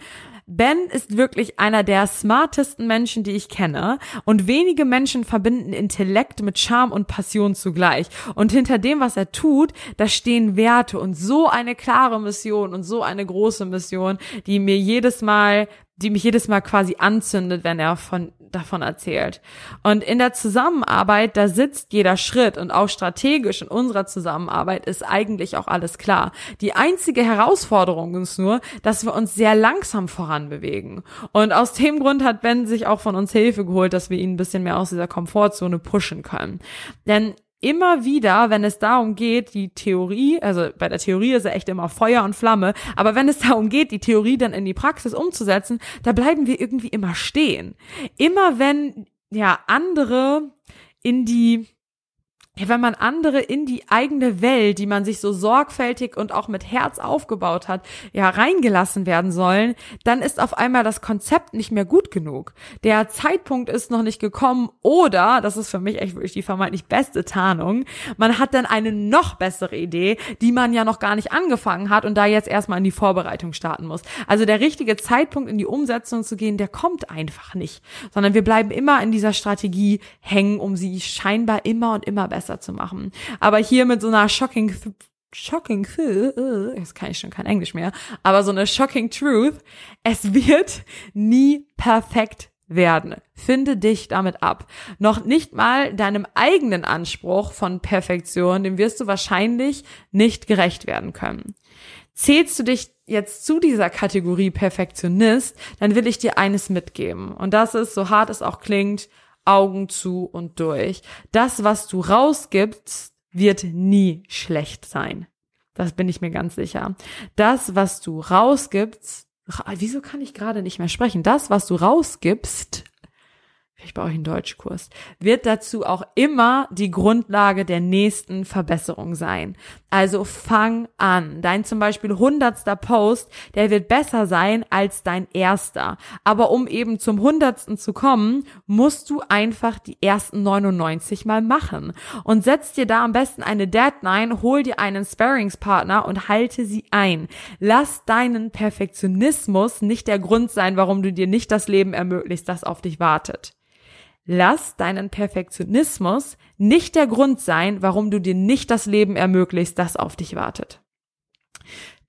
Ben 0.48 0.78
ist 0.92 1.16
wirklich 1.16 1.60
einer 1.60 1.84
der 1.84 2.08
smartesten 2.08 2.88
Menschen, 2.88 3.24
die 3.24 3.32
ich 3.32 3.50
kenne. 3.50 4.00
Und 4.26 4.48
wenige 4.48 4.84
Menschen 4.84 5.24
verbinden 5.24 5.74
Intellekt 5.74 6.42
mit 6.42 6.58
Charme 6.58 6.92
und 6.92 7.08
Passion 7.08 7.54
zugleich. 7.54 8.08
Und 8.34 8.52
hinter 8.52 8.80
dem, 8.80 9.00
was 9.00 9.16
er 9.16 9.32
tut, 9.32 9.74
da 9.98 10.08
stehen 10.08 10.56
Werte 10.56 11.00
und 11.00 11.14
so 11.14 11.48
eine 11.48 11.76
klare 11.76 12.20
Mission 12.20 12.74
und 12.74 12.84
so 12.84 13.04
eine 13.04 13.26
große 13.26 13.66
Mission, 13.66 14.18
die 14.48 14.60
mir 14.60 14.78
jedes 14.78 15.22
Mal 15.22 15.68
die 15.98 16.10
mich 16.10 16.24
jedes 16.24 16.48
Mal 16.48 16.62
quasi 16.62 16.96
anzündet, 17.00 17.64
wenn 17.64 17.80
er 17.80 17.96
von, 17.96 18.32
davon 18.52 18.82
erzählt. 18.82 19.42
Und 19.84 20.04
in 20.04 20.18
der 20.18 20.34
Zusammenarbeit, 20.34 21.38
da 21.38 21.48
sitzt 21.48 21.94
jeder 21.94 22.18
Schritt 22.18 22.58
und 22.58 22.72
auch 22.72 22.90
strategisch 22.90 23.62
in 23.62 23.68
unserer 23.68 24.06
Zusammenarbeit 24.06 24.86
ist 24.86 25.04
eigentlich 25.04 25.58
auch 25.58 25.68
alles 25.68 25.98
klar. 25.98 26.32
Die 26.60 26.74
einzige 26.74 27.24
Herausforderung 27.24 28.16
ist 28.22 28.40
nur, 28.40 28.62
dass 28.82 29.06
wir 29.06 29.14
uns 29.14 29.36
sehr 29.36 29.56
langsam 29.56 30.08
voranbewegen. 30.08 31.04
Und 31.32 31.54
aus 31.54 31.74
dem 31.74 32.00
Grund 32.00 32.24
hat 32.24 32.42
Ben 32.42 32.66
sich 32.66 32.88
auch 32.88 33.00
von 33.00 33.16
uns 33.16 33.32
Hilfe 33.32 33.66
geholt, 33.66 33.94
dass 33.94 34.10
wir 34.10 34.18
ihn 34.18 34.34
ein 34.34 34.38
bisschen 34.38 34.64
mehr 34.64 34.78
aus 34.78 34.90
dieser 34.90 35.08
Komfortzone 35.08 35.80
pushen 35.80 36.24
können. 36.24 36.60
Denn 37.06 37.36
immer 37.62 38.04
wieder, 38.04 38.50
wenn 38.50 38.64
es 38.64 38.80
darum 38.80 39.16
geht, 39.16 39.54
die 39.54 39.70
Theorie, 39.70 40.42
also 40.42 40.70
bei 40.78 40.90
der 40.90 41.00
Theorie 41.00 41.34
ist 41.34 41.46
er 41.46 41.56
echt 41.56 41.70
immer 41.70 41.90
Feuer 41.90 42.24
und 42.24 42.36
Flamme, 42.36 42.74
aber 42.96 43.16
wenn 43.16 43.30
es 43.30 43.40
darum 43.40 43.70
geht, 43.70 43.92
die 43.92 44.00
Theorie 44.00 44.38
dann 44.38 44.54
in 44.54 44.66
die 44.66 44.74
Praxis 44.74 45.14
umzusetzen, 45.14 45.80
da 46.04 46.12
bleiben 46.12 46.48
wir 46.48 46.60
irgendwie 46.60 46.90
immer 46.90 47.16
stehen. 47.16 47.76
Immer 48.18 48.60
wenn 48.60 49.06
ja 49.30 49.60
andere 49.68 50.52
in 51.04 51.26
die 51.26 51.68
ja, 52.62 52.68
wenn 52.68 52.80
man 52.80 52.94
andere 52.94 53.40
in 53.40 53.66
die 53.66 53.84
eigene 53.90 54.42
Welt, 54.42 54.78
die 54.78 54.86
man 54.86 55.04
sich 55.04 55.20
so 55.20 55.34
sorgfältig 55.34 56.16
und 56.16 56.32
auch 56.32 56.48
mit 56.48 56.72
Herz 56.72 57.00
aufgebaut 57.00 57.68
hat, 57.68 57.82
ja, 58.14 58.30
reingelassen 58.30 59.08
werden 59.08 59.32
sollen, 59.32 59.74
dann 60.04 60.22
ist 60.22 60.40
auf 60.40 60.58
einmal 60.58 60.84
das 60.84 61.02
Konzept 61.02 61.54
nicht 61.54 61.72
mehr 61.72 61.86
gut 61.86 62.12
genug. 62.12 62.54
Der 62.84 63.10
Zeitpunkt 63.10 63.70
ist 63.70 63.90
noch 63.90 64.04
nicht 64.04 64.20
gekommen 64.20 64.70
oder, 64.84 65.42
das 65.42 65.58
ist 65.58 65.70
für 65.70 65.80
mich 65.80 66.00
echt 66.00 66.14
wirklich 66.14 66.34
die 66.34 66.44
vermeintlich 66.44 66.86
beste 66.86 67.26
Tarnung, 67.26 67.86
man 68.18 68.38
hat 68.38 68.54
dann 68.54 68.68
eine 68.68 68.92
noch 68.92 69.36
bessere 69.36 69.76
Idee, 69.76 70.18
die 70.42 70.52
man 70.52 70.74
ja 70.74 70.86
noch 70.86 71.00
gar 71.00 71.16
nicht 71.16 71.32
angefangen 71.32 71.90
hat 71.90 72.06
und 72.06 72.16
da 72.16 72.26
jetzt 72.26 72.48
erstmal 72.48 72.78
in 72.78 72.84
die 72.84 72.92
Vorbereitung 72.92 73.54
starten 73.54 73.88
muss. 73.88 74.04
Also 74.28 74.46
der 74.46 74.60
richtige 74.60 74.98
Zeitpunkt 74.98 75.50
in 75.50 75.58
die 75.58 75.66
Umsetzung 75.66 76.24
zu 76.24 76.36
gehen, 76.36 76.58
der 76.58 76.68
kommt 76.68 77.10
einfach 77.10 77.56
nicht, 77.56 77.82
sondern 78.14 78.36
wir 78.36 78.44
bleiben 78.44 78.70
immer 78.70 79.02
in 79.02 79.12
dieser 79.12 79.34
Strategie 79.34 80.00
hängen, 80.20 80.60
um 80.60 80.76
sie 80.76 81.00
scheinbar 81.00 81.66
immer 81.66 81.96
und 81.96 82.06
immer 82.06 82.28
besser 82.28 82.51
zu 82.60 82.74
machen. 82.74 83.12
Aber 83.40 83.58
hier 83.58 83.86
mit 83.86 84.02
so 84.02 84.08
einer 84.08 84.28
shocking 84.30 84.74
shocking 85.34 85.88
uh, 85.98 86.74
jetzt 86.76 86.94
kann 86.94 87.12
ich 87.12 87.20
schon 87.20 87.30
kein 87.30 87.46
Englisch 87.46 87.74
mehr, 87.74 87.92
aber 88.22 88.44
so 88.44 88.52
eine 88.52 88.68
shocking 88.68 89.10
truth, 89.10 89.60
es 90.04 90.34
wird 90.34 90.84
nie 91.14 91.68
perfekt 91.78 92.52
werden. 92.68 93.16
Finde 93.34 93.78
dich 93.78 94.08
damit 94.08 94.42
ab. 94.44 94.68
Noch 94.98 95.26
nicht 95.26 95.54
mal 95.54 95.94
deinem 95.94 96.26
eigenen 96.36 96.86
Anspruch 96.86 97.52
von 97.52 97.82
Perfektion, 97.82 98.64
dem 98.64 98.78
wirst 98.78 99.00
du 99.00 99.08
wahrscheinlich 99.08 99.84
nicht 100.12 100.48
gerecht 100.48 100.88
werden 100.88 101.14
können. 101.14 101.56
Zählst 102.14 102.60
du 102.60 102.64
dich 102.64 102.92
jetzt 103.06 103.46
zu 103.46 103.60
dieser 103.60 103.90
Kategorie 103.90 104.52
Perfektionist, 104.52 105.58
dann 105.80 105.96
will 105.96 106.08
ich 106.08 106.18
dir 106.18 106.38
eines 106.38 106.70
mitgeben. 106.70 107.34
Und 107.34 107.54
das 107.54 107.76
ist, 107.76 107.94
so 107.94 108.10
hart 108.10 108.30
es 108.30 108.42
auch 108.42 108.60
klingt, 108.60 109.10
Augen 109.46 109.90
zu 109.90 110.26
und 110.26 110.60
durch. 110.60 111.02
Das, 111.32 111.64
was 111.64 111.88
du 111.88 112.02
rausgibst, 112.02 113.14
wird 113.32 113.64
nie 113.64 114.24
schlecht 114.28 114.86
sein. 114.86 115.28
Das 115.74 115.94
bin 115.94 116.10
ich 116.10 116.22
mir 116.22 116.32
ganz 116.32 116.56
sicher. 116.56 116.96
Das, 117.36 117.76
was 117.76 118.02
du 118.02 118.20
rausgibst, 118.20 119.28
wieso 119.76 120.02
kann 120.02 120.22
ich 120.22 120.34
gerade 120.34 120.62
nicht 120.62 120.80
mehr 120.80 120.90
sprechen? 120.90 121.24
Das, 121.24 121.50
was 121.50 121.66
du 121.66 121.76
rausgibst, 121.76 122.84
ich 123.84 123.94
brauche 123.94 124.10
einen 124.10 124.24
Deutschkurs, 124.24 124.90
wird 125.20 125.46
dazu 125.46 125.86
auch 125.86 126.04
immer 126.16 126.68
die 126.72 126.92
Grundlage 126.92 127.66
der 127.66 127.80
nächsten 127.80 128.46
Verbesserung 128.46 129.16
sein. 129.16 129.56
Also 129.90 130.24
fang 130.24 130.88
an. 130.98 131.42
Dein 131.42 131.66
zum 131.66 131.80
Beispiel 131.80 132.16
hundertster 132.16 132.78
Post, 132.78 133.30
der 133.56 133.70
wird 133.70 133.90
besser 133.90 134.26
sein 134.26 134.66
als 134.70 135.04
dein 135.04 135.28
erster. 135.34 135.98
Aber 136.24 136.52
um 136.52 136.68
eben 136.68 136.98
zum 136.98 137.20
hundertsten 137.20 137.78
zu 137.78 137.92
kommen, 137.92 138.46
musst 138.68 139.10
du 139.10 139.22
einfach 139.28 139.80
die 139.80 139.98
ersten 140.02 140.44
99 140.44 141.26
mal 141.26 141.42
machen. 141.42 141.92
Und 142.24 142.46
setz 142.46 142.72
dir 142.72 142.86
da 142.86 143.04
am 143.04 143.12
besten 143.12 143.44
eine 143.44 143.68
Deadline, 143.68 144.42
hol 144.42 144.64
dir 144.64 144.80
einen 144.80 145.04
Sparringspartner 145.04 146.06
und 146.06 146.30
halte 146.30 146.66
sie 146.66 146.86
ein. 146.92 147.28
Lass 147.60 148.06
deinen 148.06 148.52
Perfektionismus 148.52 149.82
nicht 149.82 150.08
der 150.08 150.20
Grund 150.20 150.52
sein, 150.52 150.78
warum 150.78 151.04
du 151.04 151.12
dir 151.12 151.28
nicht 151.28 151.52
das 151.52 151.68
Leben 151.68 151.94
ermöglichst, 151.94 152.48
das 152.48 152.64
auf 152.64 152.82
dich 152.82 153.02
wartet. 153.02 153.54
Lass 154.34 154.78
deinen 154.78 155.10
Perfektionismus 155.10 156.38
nicht 156.58 156.96
der 156.96 157.06
Grund 157.06 157.42
sein, 157.42 157.82
warum 157.82 158.12
du 158.12 158.22
dir 158.22 158.34
nicht 158.34 158.72
das 158.72 158.86
Leben 158.86 159.18
ermöglichst, 159.18 159.78
das 159.78 159.98
auf 159.98 160.16
dich 160.16 160.36
wartet. 160.36 160.82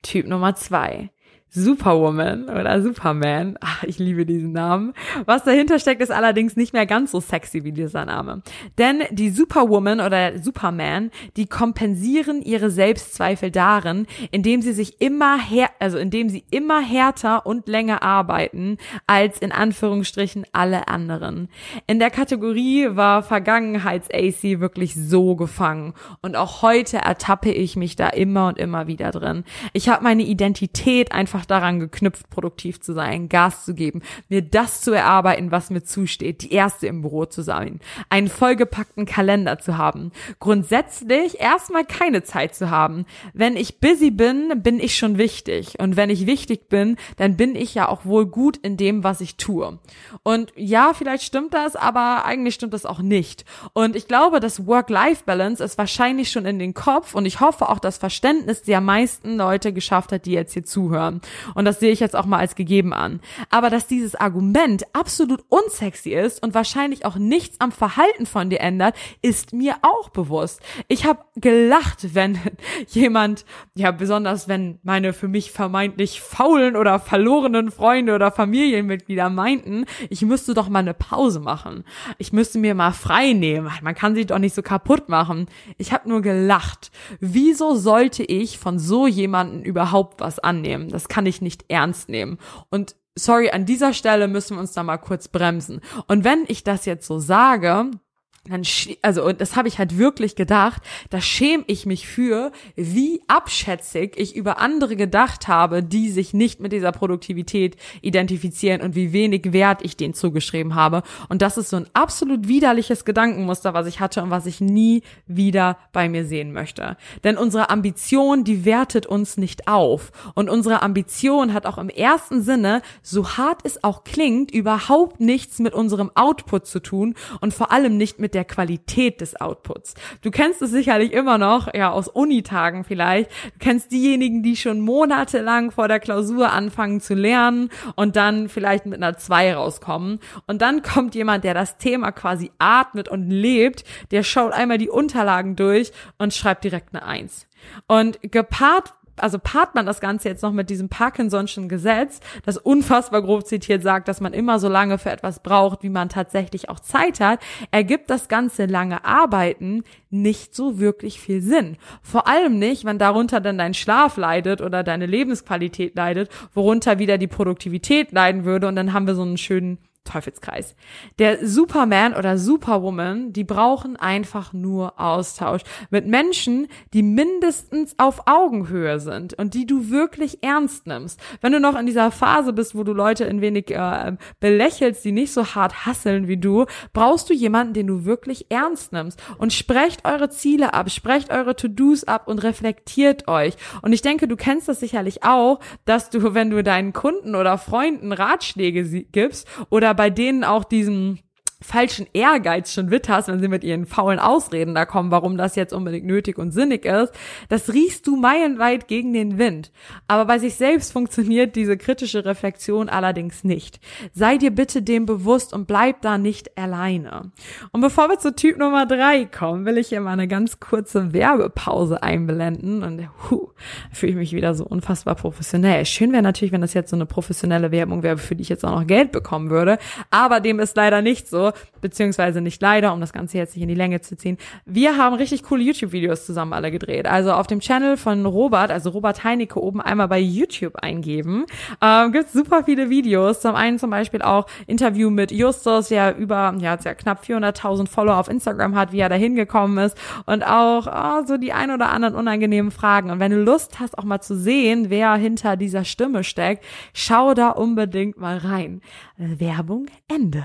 Typ 0.02 0.28
Nummer 0.28 0.54
zwei. 0.54 1.10
Superwoman 1.54 2.48
oder 2.48 2.80
Superman. 2.80 3.58
Ach, 3.60 3.84
ich 3.84 3.98
liebe 3.98 4.24
diesen 4.24 4.52
Namen. 4.52 4.94
Was 5.26 5.44
dahinter 5.44 5.78
steckt, 5.78 6.00
ist 6.00 6.10
allerdings 6.10 6.56
nicht 6.56 6.72
mehr 6.72 6.86
ganz 6.86 7.10
so 7.10 7.20
sexy 7.20 7.62
wie 7.62 7.72
dieser 7.72 8.06
Name. 8.06 8.42
Denn 8.78 9.02
die 9.10 9.28
Superwoman 9.28 10.00
oder 10.00 10.38
Superman, 10.38 11.10
die 11.36 11.46
kompensieren 11.46 12.40
ihre 12.40 12.70
Selbstzweifel 12.70 13.50
darin, 13.50 14.06
indem 14.30 14.62
sie 14.62 14.72
sich 14.72 15.02
immer 15.02 15.38
her, 15.38 15.68
also 15.78 15.98
indem 15.98 16.30
sie 16.30 16.44
immer 16.50 16.80
härter 16.80 17.44
und 17.44 17.68
länger 17.68 18.02
arbeiten 18.02 18.78
als 19.06 19.38
in 19.38 19.52
Anführungsstrichen 19.52 20.46
alle 20.52 20.88
anderen. 20.88 21.48
In 21.86 21.98
der 21.98 22.10
Kategorie 22.10 22.88
war 22.96 23.22
Vergangenheits-AC 23.22 24.60
wirklich 24.60 24.94
so 24.94 25.36
gefangen. 25.36 25.92
Und 26.22 26.34
auch 26.34 26.62
heute 26.62 26.96
ertappe 26.96 27.50
ich 27.50 27.76
mich 27.76 27.94
da 27.96 28.08
immer 28.08 28.48
und 28.48 28.58
immer 28.58 28.86
wieder 28.86 29.10
drin. 29.10 29.44
Ich 29.74 29.90
habe 29.90 30.02
meine 30.02 30.22
Identität 30.22 31.12
einfach 31.12 31.41
einfach 31.42 31.46
daran 31.46 31.80
geknüpft, 31.80 32.30
produktiv 32.30 32.80
zu 32.80 32.92
sein, 32.92 33.28
Gas 33.28 33.64
zu 33.64 33.74
geben, 33.74 34.02
mir 34.28 34.42
das 34.42 34.80
zu 34.80 34.92
erarbeiten, 34.92 35.50
was 35.50 35.70
mir 35.70 35.82
zusteht, 35.82 36.42
die 36.42 36.52
erste 36.52 36.86
im 36.86 37.02
Büro 37.02 37.24
zu 37.24 37.42
sein, 37.42 37.80
einen 38.10 38.28
vollgepackten 38.28 39.06
Kalender 39.06 39.58
zu 39.58 39.76
haben, 39.76 40.12
grundsätzlich 40.38 41.40
erstmal 41.40 41.84
keine 41.84 42.22
Zeit 42.22 42.54
zu 42.54 42.70
haben. 42.70 43.06
Wenn 43.34 43.56
ich 43.56 43.80
busy 43.80 44.10
bin, 44.10 44.62
bin 44.62 44.78
ich 44.78 44.96
schon 44.96 45.18
wichtig. 45.18 45.78
Und 45.80 45.96
wenn 45.96 46.10
ich 46.10 46.26
wichtig 46.26 46.68
bin, 46.68 46.96
dann 47.16 47.36
bin 47.36 47.56
ich 47.56 47.74
ja 47.74 47.88
auch 47.88 48.04
wohl 48.04 48.26
gut 48.26 48.56
in 48.58 48.76
dem, 48.76 49.02
was 49.02 49.20
ich 49.20 49.36
tue. 49.36 49.78
Und 50.22 50.52
ja, 50.54 50.92
vielleicht 50.94 51.24
stimmt 51.24 51.54
das, 51.54 51.74
aber 51.76 52.24
eigentlich 52.24 52.54
stimmt 52.54 52.74
das 52.74 52.86
auch 52.86 53.00
nicht. 53.00 53.44
Und 53.72 53.96
ich 53.96 54.06
glaube, 54.06 54.38
das 54.38 54.66
Work-Life-Balance 54.66 55.62
ist 55.62 55.78
wahrscheinlich 55.78 56.30
schon 56.30 56.46
in 56.46 56.58
den 56.58 56.74
Kopf 56.74 57.14
und 57.14 57.26
ich 57.26 57.40
hoffe 57.40 57.68
auch 57.68 57.78
das 57.78 57.98
Verständnis 57.98 58.62
der 58.62 58.80
meisten 58.80 59.36
Leute 59.36 59.72
geschafft 59.72 60.12
hat, 60.12 60.26
die 60.26 60.32
jetzt 60.32 60.52
hier 60.52 60.64
zuhören. 60.64 61.20
Und 61.54 61.64
das 61.64 61.80
sehe 61.80 61.92
ich 61.92 62.00
jetzt 62.00 62.16
auch 62.16 62.26
mal 62.26 62.38
als 62.38 62.54
gegeben 62.54 62.92
an. 62.92 63.20
Aber 63.50 63.70
dass 63.70 63.86
dieses 63.86 64.14
Argument 64.14 64.84
absolut 64.92 65.44
unsexy 65.48 66.10
ist 66.10 66.42
und 66.42 66.54
wahrscheinlich 66.54 67.04
auch 67.04 67.16
nichts 67.16 67.60
am 67.60 67.72
Verhalten 67.72 68.26
von 68.26 68.50
dir 68.50 68.60
ändert, 68.60 68.94
ist 69.22 69.52
mir 69.52 69.76
auch 69.82 70.10
bewusst. 70.10 70.60
Ich 70.88 71.04
habe 71.04 71.24
gelacht, 71.36 72.14
wenn 72.14 72.38
jemand, 72.88 73.44
ja 73.74 73.90
besonders 73.90 74.48
wenn 74.48 74.78
meine 74.82 75.12
für 75.12 75.28
mich 75.28 75.52
vermeintlich 75.52 76.20
faulen 76.20 76.76
oder 76.76 76.98
verlorenen 76.98 77.70
Freunde 77.70 78.14
oder 78.14 78.30
Familienmitglieder 78.30 79.30
meinten, 79.30 79.84
ich 80.10 80.22
müsste 80.22 80.54
doch 80.54 80.68
mal 80.68 80.80
eine 80.80 80.94
Pause 80.94 81.40
machen. 81.40 81.84
Ich 82.18 82.32
müsste 82.32 82.58
mir 82.58 82.74
mal 82.74 82.92
frei 82.92 83.32
nehmen. 83.32 83.70
Man 83.82 83.94
kann 83.94 84.14
sich 84.14 84.26
doch 84.26 84.38
nicht 84.38 84.54
so 84.54 84.62
kaputt 84.62 85.08
machen. 85.08 85.46
Ich 85.78 85.92
habe 85.92 86.08
nur 86.08 86.22
gelacht. 86.22 86.90
Wieso 87.20 87.74
sollte 87.74 88.22
ich 88.22 88.58
von 88.58 88.78
so 88.78 89.06
jemanden 89.06 89.62
überhaupt 89.62 90.20
was 90.20 90.38
annehmen? 90.38 90.88
Das 90.88 91.08
kann 91.08 91.21
ich 91.26 91.42
nicht 91.42 91.64
ernst 91.68 92.08
nehmen. 92.08 92.38
Und 92.70 92.96
sorry, 93.14 93.50
an 93.50 93.66
dieser 93.66 93.92
Stelle 93.92 94.28
müssen 94.28 94.56
wir 94.56 94.60
uns 94.60 94.72
da 94.72 94.82
mal 94.82 94.98
kurz 94.98 95.28
bremsen. 95.28 95.80
Und 96.06 96.24
wenn 96.24 96.44
ich 96.48 96.64
das 96.64 96.84
jetzt 96.86 97.06
so 97.06 97.18
sage, 97.18 97.90
dann 98.48 98.62
also 99.02 99.24
und 99.24 99.40
das 99.40 99.54
habe 99.54 99.68
ich 99.68 99.78
halt 99.78 99.98
wirklich 99.98 100.34
gedacht, 100.34 100.82
da 101.10 101.20
schäme 101.20 101.62
ich 101.68 101.86
mich 101.86 102.08
für, 102.08 102.50
wie 102.74 103.22
abschätzig 103.28 104.14
ich 104.16 104.34
über 104.34 104.58
andere 104.58 104.96
gedacht 104.96 105.46
habe, 105.46 105.80
die 105.80 106.10
sich 106.10 106.34
nicht 106.34 106.58
mit 106.58 106.72
dieser 106.72 106.90
Produktivität 106.90 107.76
identifizieren 108.00 108.80
und 108.80 108.96
wie 108.96 109.12
wenig 109.12 109.52
Wert 109.52 109.84
ich 109.84 109.96
denen 109.96 110.14
zugeschrieben 110.14 110.74
habe 110.74 111.04
und 111.28 111.40
das 111.40 111.56
ist 111.56 111.70
so 111.70 111.76
ein 111.76 111.86
absolut 111.92 112.48
widerliches 112.48 113.04
Gedankenmuster, 113.04 113.74
was 113.74 113.86
ich 113.86 114.00
hatte 114.00 114.24
und 114.24 114.30
was 114.30 114.46
ich 114.46 114.60
nie 114.60 115.04
wieder 115.28 115.78
bei 115.92 116.08
mir 116.08 116.24
sehen 116.24 116.52
möchte. 116.52 116.96
Denn 117.22 117.38
unsere 117.38 117.70
Ambition, 117.70 118.42
die 118.42 118.64
wertet 118.64 119.06
uns 119.06 119.36
nicht 119.36 119.68
auf 119.68 120.10
und 120.34 120.50
unsere 120.50 120.82
Ambition 120.82 121.52
hat 121.52 121.64
auch 121.64 121.78
im 121.78 121.90
ersten 121.90 122.42
Sinne, 122.42 122.82
so 123.02 123.36
hart 123.36 123.60
es 123.62 123.84
auch 123.84 124.02
klingt, 124.02 124.50
überhaupt 124.50 125.20
nichts 125.20 125.60
mit 125.60 125.74
unserem 125.74 126.10
Output 126.16 126.66
zu 126.66 126.80
tun 126.80 127.14
und 127.40 127.54
vor 127.54 127.70
allem 127.70 127.96
nicht 127.96 128.18
mit 128.18 128.31
der 128.34 128.44
Qualität 128.44 129.20
des 129.20 129.40
Outputs. 129.40 129.94
Du 130.22 130.30
kennst 130.30 130.62
es 130.62 130.70
sicherlich 130.70 131.12
immer 131.12 131.38
noch, 131.38 131.72
ja, 131.74 131.90
aus 131.90 132.08
Unitagen 132.08 132.84
vielleicht. 132.84 133.30
Du 133.30 133.58
kennst 133.58 133.92
diejenigen, 133.92 134.42
die 134.42 134.56
schon 134.56 134.80
monatelang 134.80 135.70
vor 135.70 135.88
der 135.88 136.00
Klausur 136.00 136.52
anfangen 136.52 137.00
zu 137.00 137.14
lernen 137.14 137.70
und 137.96 138.16
dann 138.16 138.48
vielleicht 138.48 138.86
mit 138.86 139.02
einer 139.02 139.16
2 139.16 139.54
rauskommen. 139.54 140.20
Und 140.46 140.62
dann 140.62 140.82
kommt 140.82 141.14
jemand, 141.14 141.44
der 141.44 141.54
das 141.54 141.78
Thema 141.78 142.12
quasi 142.12 142.50
atmet 142.58 143.08
und 143.08 143.30
lebt, 143.30 143.84
der 144.10 144.22
schaut 144.22 144.52
einmal 144.52 144.78
die 144.78 144.90
Unterlagen 144.90 145.56
durch 145.56 145.92
und 146.18 146.34
schreibt 146.34 146.64
direkt 146.64 146.94
eine 146.94 147.04
1. 147.04 147.46
Und 147.86 148.18
gepaart 148.22 148.94
also 149.16 149.38
paart 149.38 149.74
man 149.74 149.86
das 149.86 150.00
Ganze 150.00 150.28
jetzt 150.28 150.42
noch 150.42 150.52
mit 150.52 150.70
diesem 150.70 150.88
Parkinson'schen 150.88 151.68
Gesetz, 151.68 152.20
das 152.44 152.56
unfassbar 152.58 153.22
grob 153.22 153.46
zitiert 153.46 153.82
sagt, 153.82 154.08
dass 154.08 154.20
man 154.20 154.32
immer 154.32 154.58
so 154.58 154.68
lange 154.68 154.98
für 154.98 155.10
etwas 155.10 155.40
braucht, 155.40 155.82
wie 155.82 155.90
man 155.90 156.08
tatsächlich 156.08 156.68
auch 156.68 156.80
Zeit 156.80 157.20
hat, 157.20 157.40
ergibt 157.70 158.10
das 158.10 158.28
ganze 158.28 158.66
lange 158.66 159.04
Arbeiten 159.04 159.84
nicht 160.10 160.54
so 160.54 160.78
wirklich 160.78 161.20
viel 161.20 161.42
Sinn. 161.42 161.76
Vor 162.02 162.26
allem 162.26 162.58
nicht, 162.58 162.84
wenn 162.84 162.98
darunter 162.98 163.40
dann 163.40 163.58
dein 163.58 163.74
Schlaf 163.74 164.16
leidet 164.16 164.60
oder 164.60 164.82
deine 164.82 165.06
Lebensqualität 165.06 165.96
leidet, 165.96 166.30
worunter 166.54 166.98
wieder 166.98 167.18
die 167.18 167.26
Produktivität 167.26 168.12
leiden 168.12 168.44
würde 168.44 168.68
und 168.68 168.76
dann 168.76 168.92
haben 168.92 169.06
wir 169.06 169.14
so 169.14 169.22
einen 169.22 169.38
schönen 169.38 169.78
Teufelskreis. 170.04 170.74
Der 171.18 171.46
Superman 171.46 172.14
oder 172.14 172.36
Superwoman, 172.36 173.32
die 173.32 173.44
brauchen 173.44 173.96
einfach 173.96 174.52
nur 174.52 175.00
Austausch 175.00 175.62
mit 175.90 176.06
Menschen, 176.06 176.68
die 176.92 177.02
mindestens 177.02 177.94
auf 177.98 178.26
Augenhöhe 178.26 178.98
sind 178.98 179.34
und 179.34 179.54
die 179.54 179.66
du 179.66 179.90
wirklich 179.90 180.42
ernst 180.42 180.86
nimmst. 180.86 181.20
Wenn 181.40 181.52
du 181.52 181.60
noch 181.60 181.78
in 181.78 181.86
dieser 181.86 182.10
Phase 182.10 182.52
bist, 182.52 182.74
wo 182.74 182.82
du 182.82 182.92
Leute 182.92 183.26
ein 183.26 183.40
wenig 183.40 183.70
äh, 183.70 184.16
belächelst, 184.40 185.04
die 185.04 185.12
nicht 185.12 185.32
so 185.32 185.54
hart 185.54 185.86
hasseln 185.86 186.26
wie 186.26 186.36
du, 186.36 186.66
brauchst 186.92 187.30
du 187.30 187.34
jemanden, 187.34 187.74
den 187.74 187.86
du 187.86 188.04
wirklich 188.04 188.46
ernst 188.50 188.92
nimmst 188.92 189.22
und 189.38 189.52
sprecht 189.52 190.04
eure 190.04 190.30
Ziele 190.30 190.74
ab, 190.74 190.90
sprecht 190.90 191.30
eure 191.30 191.54
To-Dos 191.54 192.04
ab 192.04 192.26
und 192.26 192.40
reflektiert 192.40 193.28
euch. 193.28 193.54
Und 193.82 193.92
ich 193.92 194.02
denke, 194.02 194.26
du 194.26 194.36
kennst 194.36 194.68
das 194.68 194.80
sicherlich 194.80 195.22
auch, 195.22 195.60
dass 195.84 196.10
du, 196.10 196.34
wenn 196.34 196.50
du 196.50 196.62
deinen 196.62 196.92
Kunden 196.92 197.34
oder 197.34 197.56
Freunden 197.56 198.12
Ratschläge 198.12 199.04
gibst 199.04 199.46
oder 199.70 199.91
bei 199.94 200.10
denen 200.10 200.44
auch 200.44 200.64
diesen 200.64 201.20
falschen 201.62 202.06
Ehrgeiz 202.12 202.72
schon 202.72 202.90
witterst, 202.90 203.28
wenn 203.28 203.40
sie 203.40 203.48
mit 203.48 203.64
ihren 203.64 203.86
faulen 203.86 204.18
Ausreden 204.18 204.74
da 204.74 204.84
kommen, 204.84 205.10
warum 205.10 205.36
das 205.36 205.56
jetzt 205.56 205.72
unbedingt 205.72 206.06
nötig 206.06 206.38
und 206.38 206.50
sinnig 206.50 206.84
ist, 206.84 207.12
das 207.48 207.72
riechst 207.72 208.06
du 208.06 208.16
meilenweit 208.16 208.88
gegen 208.88 209.12
den 209.12 209.38
Wind. 209.38 209.72
Aber 210.08 210.26
bei 210.26 210.38
sich 210.38 210.54
selbst 210.54 210.92
funktioniert 210.92 211.56
diese 211.56 211.76
kritische 211.76 212.24
Reflexion 212.24 212.88
allerdings 212.88 213.44
nicht. 213.44 213.80
Sei 214.12 214.36
dir 214.36 214.50
bitte 214.50 214.82
dem 214.82 215.06
bewusst 215.06 215.52
und 215.52 215.66
bleib 215.66 216.02
da 216.02 216.18
nicht 216.18 216.56
alleine. 216.58 217.32
Und 217.70 217.80
bevor 217.80 218.08
wir 218.08 218.18
zu 218.18 218.34
Typ 218.34 218.58
Nummer 218.58 218.86
drei 218.86 219.24
kommen, 219.24 219.64
will 219.66 219.78
ich 219.78 219.88
hier 219.88 220.00
mal 220.00 220.12
eine 220.12 220.28
ganz 220.28 220.60
kurze 220.60 221.12
Werbepause 221.12 222.02
einblenden 222.02 222.82
und 222.82 223.08
huh, 223.30 223.50
fühle 223.92 224.12
ich 224.12 224.18
mich 224.18 224.32
wieder 224.32 224.54
so 224.54 224.64
unfassbar 224.64 225.14
professionell. 225.14 225.86
Schön 225.86 226.12
wäre 226.12 226.22
natürlich, 226.22 226.52
wenn 226.52 226.60
das 226.60 226.74
jetzt 226.74 226.90
so 226.90 226.96
eine 226.96 227.06
professionelle 227.06 227.70
Werbung 227.70 228.02
wäre, 228.02 228.18
für 228.18 228.34
die 228.34 228.42
ich 228.42 228.48
jetzt 228.48 228.64
auch 228.64 228.78
noch 228.78 228.86
Geld 228.86 229.12
bekommen 229.12 229.50
würde, 229.50 229.78
aber 230.10 230.40
dem 230.40 230.60
ist 230.60 230.76
leider 230.76 231.02
nicht 231.02 231.28
so 231.28 231.51
beziehungsweise 231.80 232.40
nicht 232.40 232.60
leider, 232.62 232.92
um 232.92 233.00
das 233.00 233.12
Ganze 233.12 233.38
jetzt 233.38 233.54
nicht 233.54 233.62
in 233.62 233.68
die 233.68 233.74
Länge 233.74 234.00
zu 234.00 234.16
ziehen. 234.16 234.38
Wir 234.64 234.96
haben 234.96 235.16
richtig 235.16 235.42
coole 235.42 235.62
YouTube-Videos 235.62 236.26
zusammen 236.26 236.52
alle 236.52 236.70
gedreht. 236.70 237.06
Also 237.06 237.32
auf 237.32 237.46
dem 237.46 237.60
Channel 237.60 237.96
von 237.96 238.24
Robert, 238.26 238.70
also 238.70 238.90
Robert 238.90 239.24
Heinecke 239.24 239.62
oben 239.62 239.80
einmal 239.80 240.08
bei 240.08 240.18
YouTube 240.18 240.76
eingeben, 240.76 241.44
ähm, 241.80 242.12
gibt 242.12 242.30
super 242.30 242.64
viele 242.64 242.90
Videos. 242.90 243.40
Zum 243.40 243.54
einen 243.54 243.78
zum 243.78 243.90
Beispiel 243.90 244.22
auch 244.22 244.46
Interview 244.66 245.10
mit 245.10 245.32
Justus, 245.32 245.88
der 245.88 246.16
über, 246.16 246.54
ja, 246.58 246.78
ja 246.82 246.94
knapp 246.94 247.24
400.000 247.24 247.88
Follower 247.88 248.16
auf 248.16 248.28
Instagram 248.28 248.74
hat, 248.76 248.92
wie 248.92 249.00
er 249.00 249.08
da 249.08 249.16
hingekommen 249.16 249.84
ist 249.84 249.96
und 250.26 250.46
auch 250.46 250.86
oh, 250.86 251.26
so 251.26 251.36
die 251.36 251.52
ein 251.52 251.70
oder 251.70 251.90
anderen 251.90 252.14
unangenehmen 252.14 252.70
Fragen. 252.70 253.10
Und 253.10 253.20
wenn 253.20 253.32
du 253.32 253.42
Lust 253.42 253.80
hast, 253.80 253.98
auch 253.98 254.04
mal 254.04 254.20
zu 254.20 254.36
sehen, 254.36 254.90
wer 254.90 255.14
hinter 255.14 255.56
dieser 255.56 255.84
Stimme 255.84 256.24
steckt, 256.24 256.64
schau 256.94 257.34
da 257.34 257.50
unbedingt 257.50 258.18
mal 258.18 258.38
rein. 258.38 258.80
Werbung 259.22 259.86
Ende. 260.08 260.44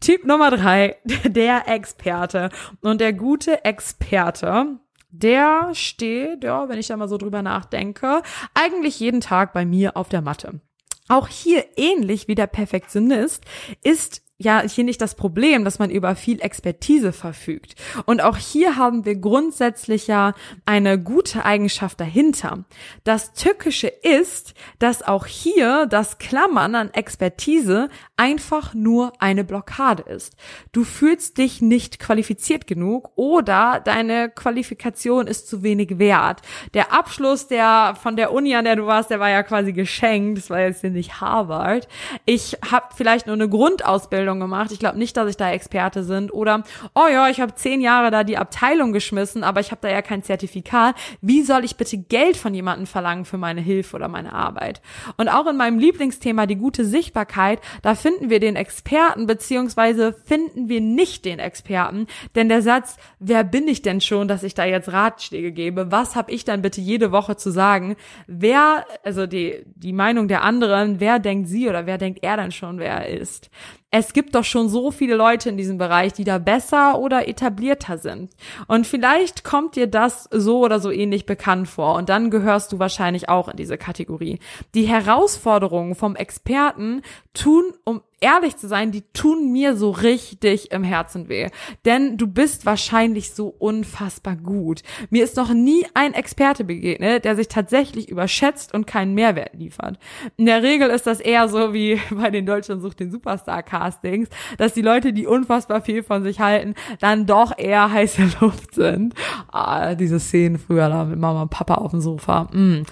Typ 0.00 0.24
Nummer 0.24 0.50
drei, 0.50 0.96
der 1.24 1.68
Experte. 1.68 2.50
Und 2.80 3.00
der 3.00 3.12
gute 3.12 3.64
Experte, 3.64 4.78
der 5.10 5.70
steht, 5.74 6.44
ja, 6.44 6.68
wenn 6.68 6.78
ich 6.78 6.88
da 6.88 6.96
mal 6.96 7.08
so 7.08 7.16
drüber 7.16 7.42
nachdenke, 7.42 8.22
eigentlich 8.54 9.00
jeden 9.00 9.20
Tag 9.20 9.52
bei 9.52 9.64
mir 9.64 9.96
auf 9.96 10.08
der 10.08 10.22
Matte. 10.22 10.60
Auch 11.08 11.26
hier 11.26 11.64
ähnlich 11.76 12.28
wie 12.28 12.36
der 12.36 12.46
Perfektionist 12.46 13.44
ist 13.82 14.22
ja 14.40 14.62
hier 14.62 14.84
nicht 14.84 15.02
das 15.02 15.14
Problem, 15.14 15.64
dass 15.64 15.78
man 15.78 15.90
über 15.90 16.16
viel 16.16 16.40
Expertise 16.40 17.12
verfügt. 17.12 17.74
Und 18.06 18.22
auch 18.22 18.38
hier 18.38 18.76
haben 18.76 19.04
wir 19.04 19.16
grundsätzlich 19.16 20.06
ja 20.06 20.32
eine 20.64 20.98
gute 20.98 21.44
Eigenschaft 21.44 22.00
dahinter. 22.00 22.64
Das 23.04 23.34
Tückische 23.34 23.88
ist, 23.88 24.54
dass 24.78 25.02
auch 25.02 25.26
hier 25.26 25.86
das 25.86 26.18
Klammern 26.18 26.74
an 26.74 26.90
Expertise 26.94 27.90
einfach 28.16 28.72
nur 28.72 29.12
eine 29.18 29.44
Blockade 29.44 30.02
ist. 30.02 30.36
Du 30.72 30.84
fühlst 30.84 31.36
dich 31.36 31.60
nicht 31.60 31.98
qualifiziert 31.98 32.66
genug 32.66 33.10
oder 33.16 33.80
deine 33.84 34.30
Qualifikation 34.30 35.26
ist 35.26 35.48
zu 35.48 35.62
wenig 35.62 35.98
wert. 35.98 36.40
Der 36.72 36.92
Abschluss 36.92 37.46
der 37.46 37.94
von 38.00 38.16
der 38.16 38.32
Uni, 38.32 38.54
an 38.54 38.64
der 38.64 38.76
du 38.76 38.86
warst, 38.86 39.10
der 39.10 39.20
war 39.20 39.30
ja 39.30 39.42
quasi 39.42 39.72
geschenkt. 39.72 40.38
Das 40.38 40.48
war 40.48 40.60
jetzt 40.60 40.82
nicht 40.82 41.20
Harvard. 41.20 41.88
Ich 42.24 42.56
habe 42.70 42.86
vielleicht 42.96 43.26
nur 43.26 43.34
eine 43.34 43.48
Grundausbildung 43.48 44.29
Ausbildung 44.30 44.40
gemacht. 44.40 44.72
Ich 44.72 44.78
glaube 44.78 44.98
nicht, 44.98 45.16
dass 45.16 45.28
ich 45.28 45.36
da 45.36 45.50
Experte 45.50 46.04
sind. 46.04 46.32
Oder, 46.32 46.62
oh 46.94 47.08
ja, 47.10 47.28
ich 47.28 47.40
habe 47.40 47.54
zehn 47.54 47.80
Jahre 47.80 48.10
da 48.10 48.24
die 48.24 48.38
Abteilung 48.38 48.92
geschmissen, 48.92 49.44
aber 49.44 49.60
ich 49.60 49.70
habe 49.70 49.80
da 49.82 49.90
ja 49.90 50.02
kein 50.02 50.22
Zertifikat. 50.22 50.94
Wie 51.20 51.42
soll 51.42 51.64
ich 51.64 51.76
bitte 51.76 51.98
Geld 51.98 52.36
von 52.36 52.54
jemandem 52.54 52.86
verlangen 52.86 53.24
für 53.24 53.38
meine 53.38 53.60
Hilfe 53.60 53.96
oder 53.96 54.08
meine 54.08 54.32
Arbeit? 54.32 54.80
Und 55.16 55.28
auch 55.28 55.46
in 55.46 55.56
meinem 55.56 55.78
Lieblingsthema, 55.78 56.46
die 56.46 56.56
gute 56.56 56.84
Sichtbarkeit, 56.84 57.60
da 57.82 57.94
finden 57.94 58.30
wir 58.30 58.40
den 58.40 58.56
Experten, 58.56 59.26
beziehungsweise 59.26 60.12
finden 60.12 60.68
wir 60.68 60.80
nicht 60.80 61.24
den 61.24 61.38
Experten. 61.38 62.06
Denn 62.34 62.48
der 62.48 62.62
Satz, 62.62 62.96
wer 63.18 63.44
bin 63.44 63.68
ich 63.68 63.82
denn 63.82 64.00
schon, 64.00 64.28
dass 64.28 64.42
ich 64.42 64.54
da 64.54 64.64
jetzt 64.64 64.92
Ratschläge 64.92 65.52
gebe? 65.52 65.90
Was 65.90 66.14
habe 66.16 66.32
ich 66.32 66.44
dann 66.44 66.62
bitte 66.62 66.80
jede 66.80 67.12
Woche 67.12 67.36
zu 67.36 67.50
sagen? 67.50 67.96
Wer, 68.26 68.84
also 69.02 69.26
die, 69.26 69.64
die 69.74 69.92
Meinung 69.92 70.28
der 70.28 70.42
anderen, 70.42 71.00
wer 71.00 71.18
denkt 71.18 71.48
sie 71.48 71.68
oder 71.68 71.86
wer 71.86 71.98
denkt 71.98 72.20
er 72.22 72.36
dann 72.36 72.52
schon, 72.52 72.78
wer 72.78 72.92
er 72.92 73.08
ist? 73.08 73.50
Es 73.92 74.12
gibt 74.12 74.36
doch 74.36 74.44
schon 74.44 74.68
so 74.68 74.92
viele 74.92 75.16
Leute 75.16 75.48
in 75.48 75.56
diesem 75.56 75.76
Bereich, 75.76 76.12
die 76.12 76.22
da 76.22 76.38
besser 76.38 76.98
oder 77.00 77.26
etablierter 77.26 77.98
sind. 77.98 78.30
Und 78.68 78.86
vielleicht 78.86 79.42
kommt 79.42 79.74
dir 79.74 79.88
das 79.88 80.28
so 80.30 80.60
oder 80.60 80.78
so 80.78 80.92
ähnlich 80.92 81.26
bekannt 81.26 81.68
vor 81.68 81.96
und 81.96 82.08
dann 82.08 82.30
gehörst 82.30 82.70
du 82.72 82.78
wahrscheinlich 82.78 83.28
auch 83.28 83.48
in 83.48 83.56
diese 83.56 83.78
Kategorie. 83.78 84.38
Die 84.74 84.86
Herausforderungen 84.86 85.96
vom 85.96 86.14
Experten 86.14 87.02
tun 87.34 87.72
um 87.84 88.02
ehrlich 88.20 88.56
zu 88.56 88.68
sein, 88.68 88.92
die 88.92 89.02
tun 89.12 89.50
mir 89.50 89.76
so 89.76 89.90
richtig 89.90 90.72
im 90.72 90.84
Herzen 90.84 91.28
weh. 91.28 91.48
Denn 91.84 92.16
du 92.16 92.26
bist 92.26 92.66
wahrscheinlich 92.66 93.32
so 93.32 93.48
unfassbar 93.48 94.36
gut. 94.36 94.82
Mir 95.08 95.24
ist 95.24 95.36
noch 95.36 95.52
nie 95.52 95.86
ein 95.94 96.12
Experte 96.12 96.64
begegnet, 96.64 97.24
der 97.24 97.36
sich 97.36 97.48
tatsächlich 97.48 98.10
überschätzt 98.10 98.74
und 98.74 98.86
keinen 98.86 99.14
Mehrwert 99.14 99.54
liefert. 99.54 99.98
In 100.36 100.46
der 100.46 100.62
Regel 100.62 100.90
ist 100.90 101.06
das 101.06 101.20
eher 101.20 101.48
so 101.48 101.72
wie 101.72 102.00
bei 102.10 102.30
den 102.30 102.46
Deutschland 102.46 102.82
sucht 102.82 103.00
den 103.00 103.10
Superstar-Castings, 103.10 104.28
dass 104.58 104.74
die 104.74 104.82
Leute, 104.82 105.12
die 105.12 105.26
unfassbar 105.26 105.80
viel 105.80 106.02
von 106.02 106.22
sich 106.22 106.40
halten, 106.40 106.74
dann 107.00 107.26
doch 107.26 107.56
eher 107.56 107.90
heiße 107.92 108.22
Luft 108.40 108.74
sind. 108.74 109.14
Ah, 109.50 109.94
diese 109.94 110.20
Szenen 110.20 110.58
früher 110.58 110.88
da 110.88 111.04
mit 111.04 111.18
Mama 111.18 111.42
und 111.42 111.50
Papa 111.50 111.74
auf 111.76 111.92
dem 111.92 112.00
Sofa. 112.00 112.44
Mm. 112.52 112.84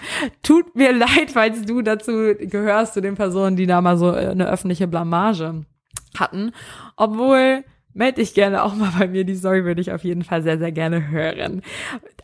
Tut 0.42 0.74
mir 0.74 0.92
leid, 0.98 1.30
falls 1.32 1.62
du 1.62 1.82
dazu 1.82 2.34
gehörst, 2.38 2.94
zu 2.94 3.02
den 3.02 3.14
Personen, 3.14 3.56
die 3.56 3.66
da 3.66 3.80
mal 3.80 3.98
so 3.98 4.10
eine 4.30 4.48
öffentliche 4.48 4.86
Blamage 4.86 5.64
hatten. 6.18 6.52
Obwohl, 6.96 7.64
melde 7.92 8.22
ich 8.22 8.34
gerne 8.34 8.62
auch 8.62 8.74
mal 8.74 8.92
bei 8.98 9.08
mir. 9.08 9.24
Die 9.24 9.34
Story 9.34 9.64
würde 9.64 9.80
ich 9.80 9.92
auf 9.92 10.04
jeden 10.04 10.22
Fall 10.22 10.42
sehr, 10.42 10.58
sehr 10.58 10.72
gerne 10.72 11.08
hören. 11.08 11.62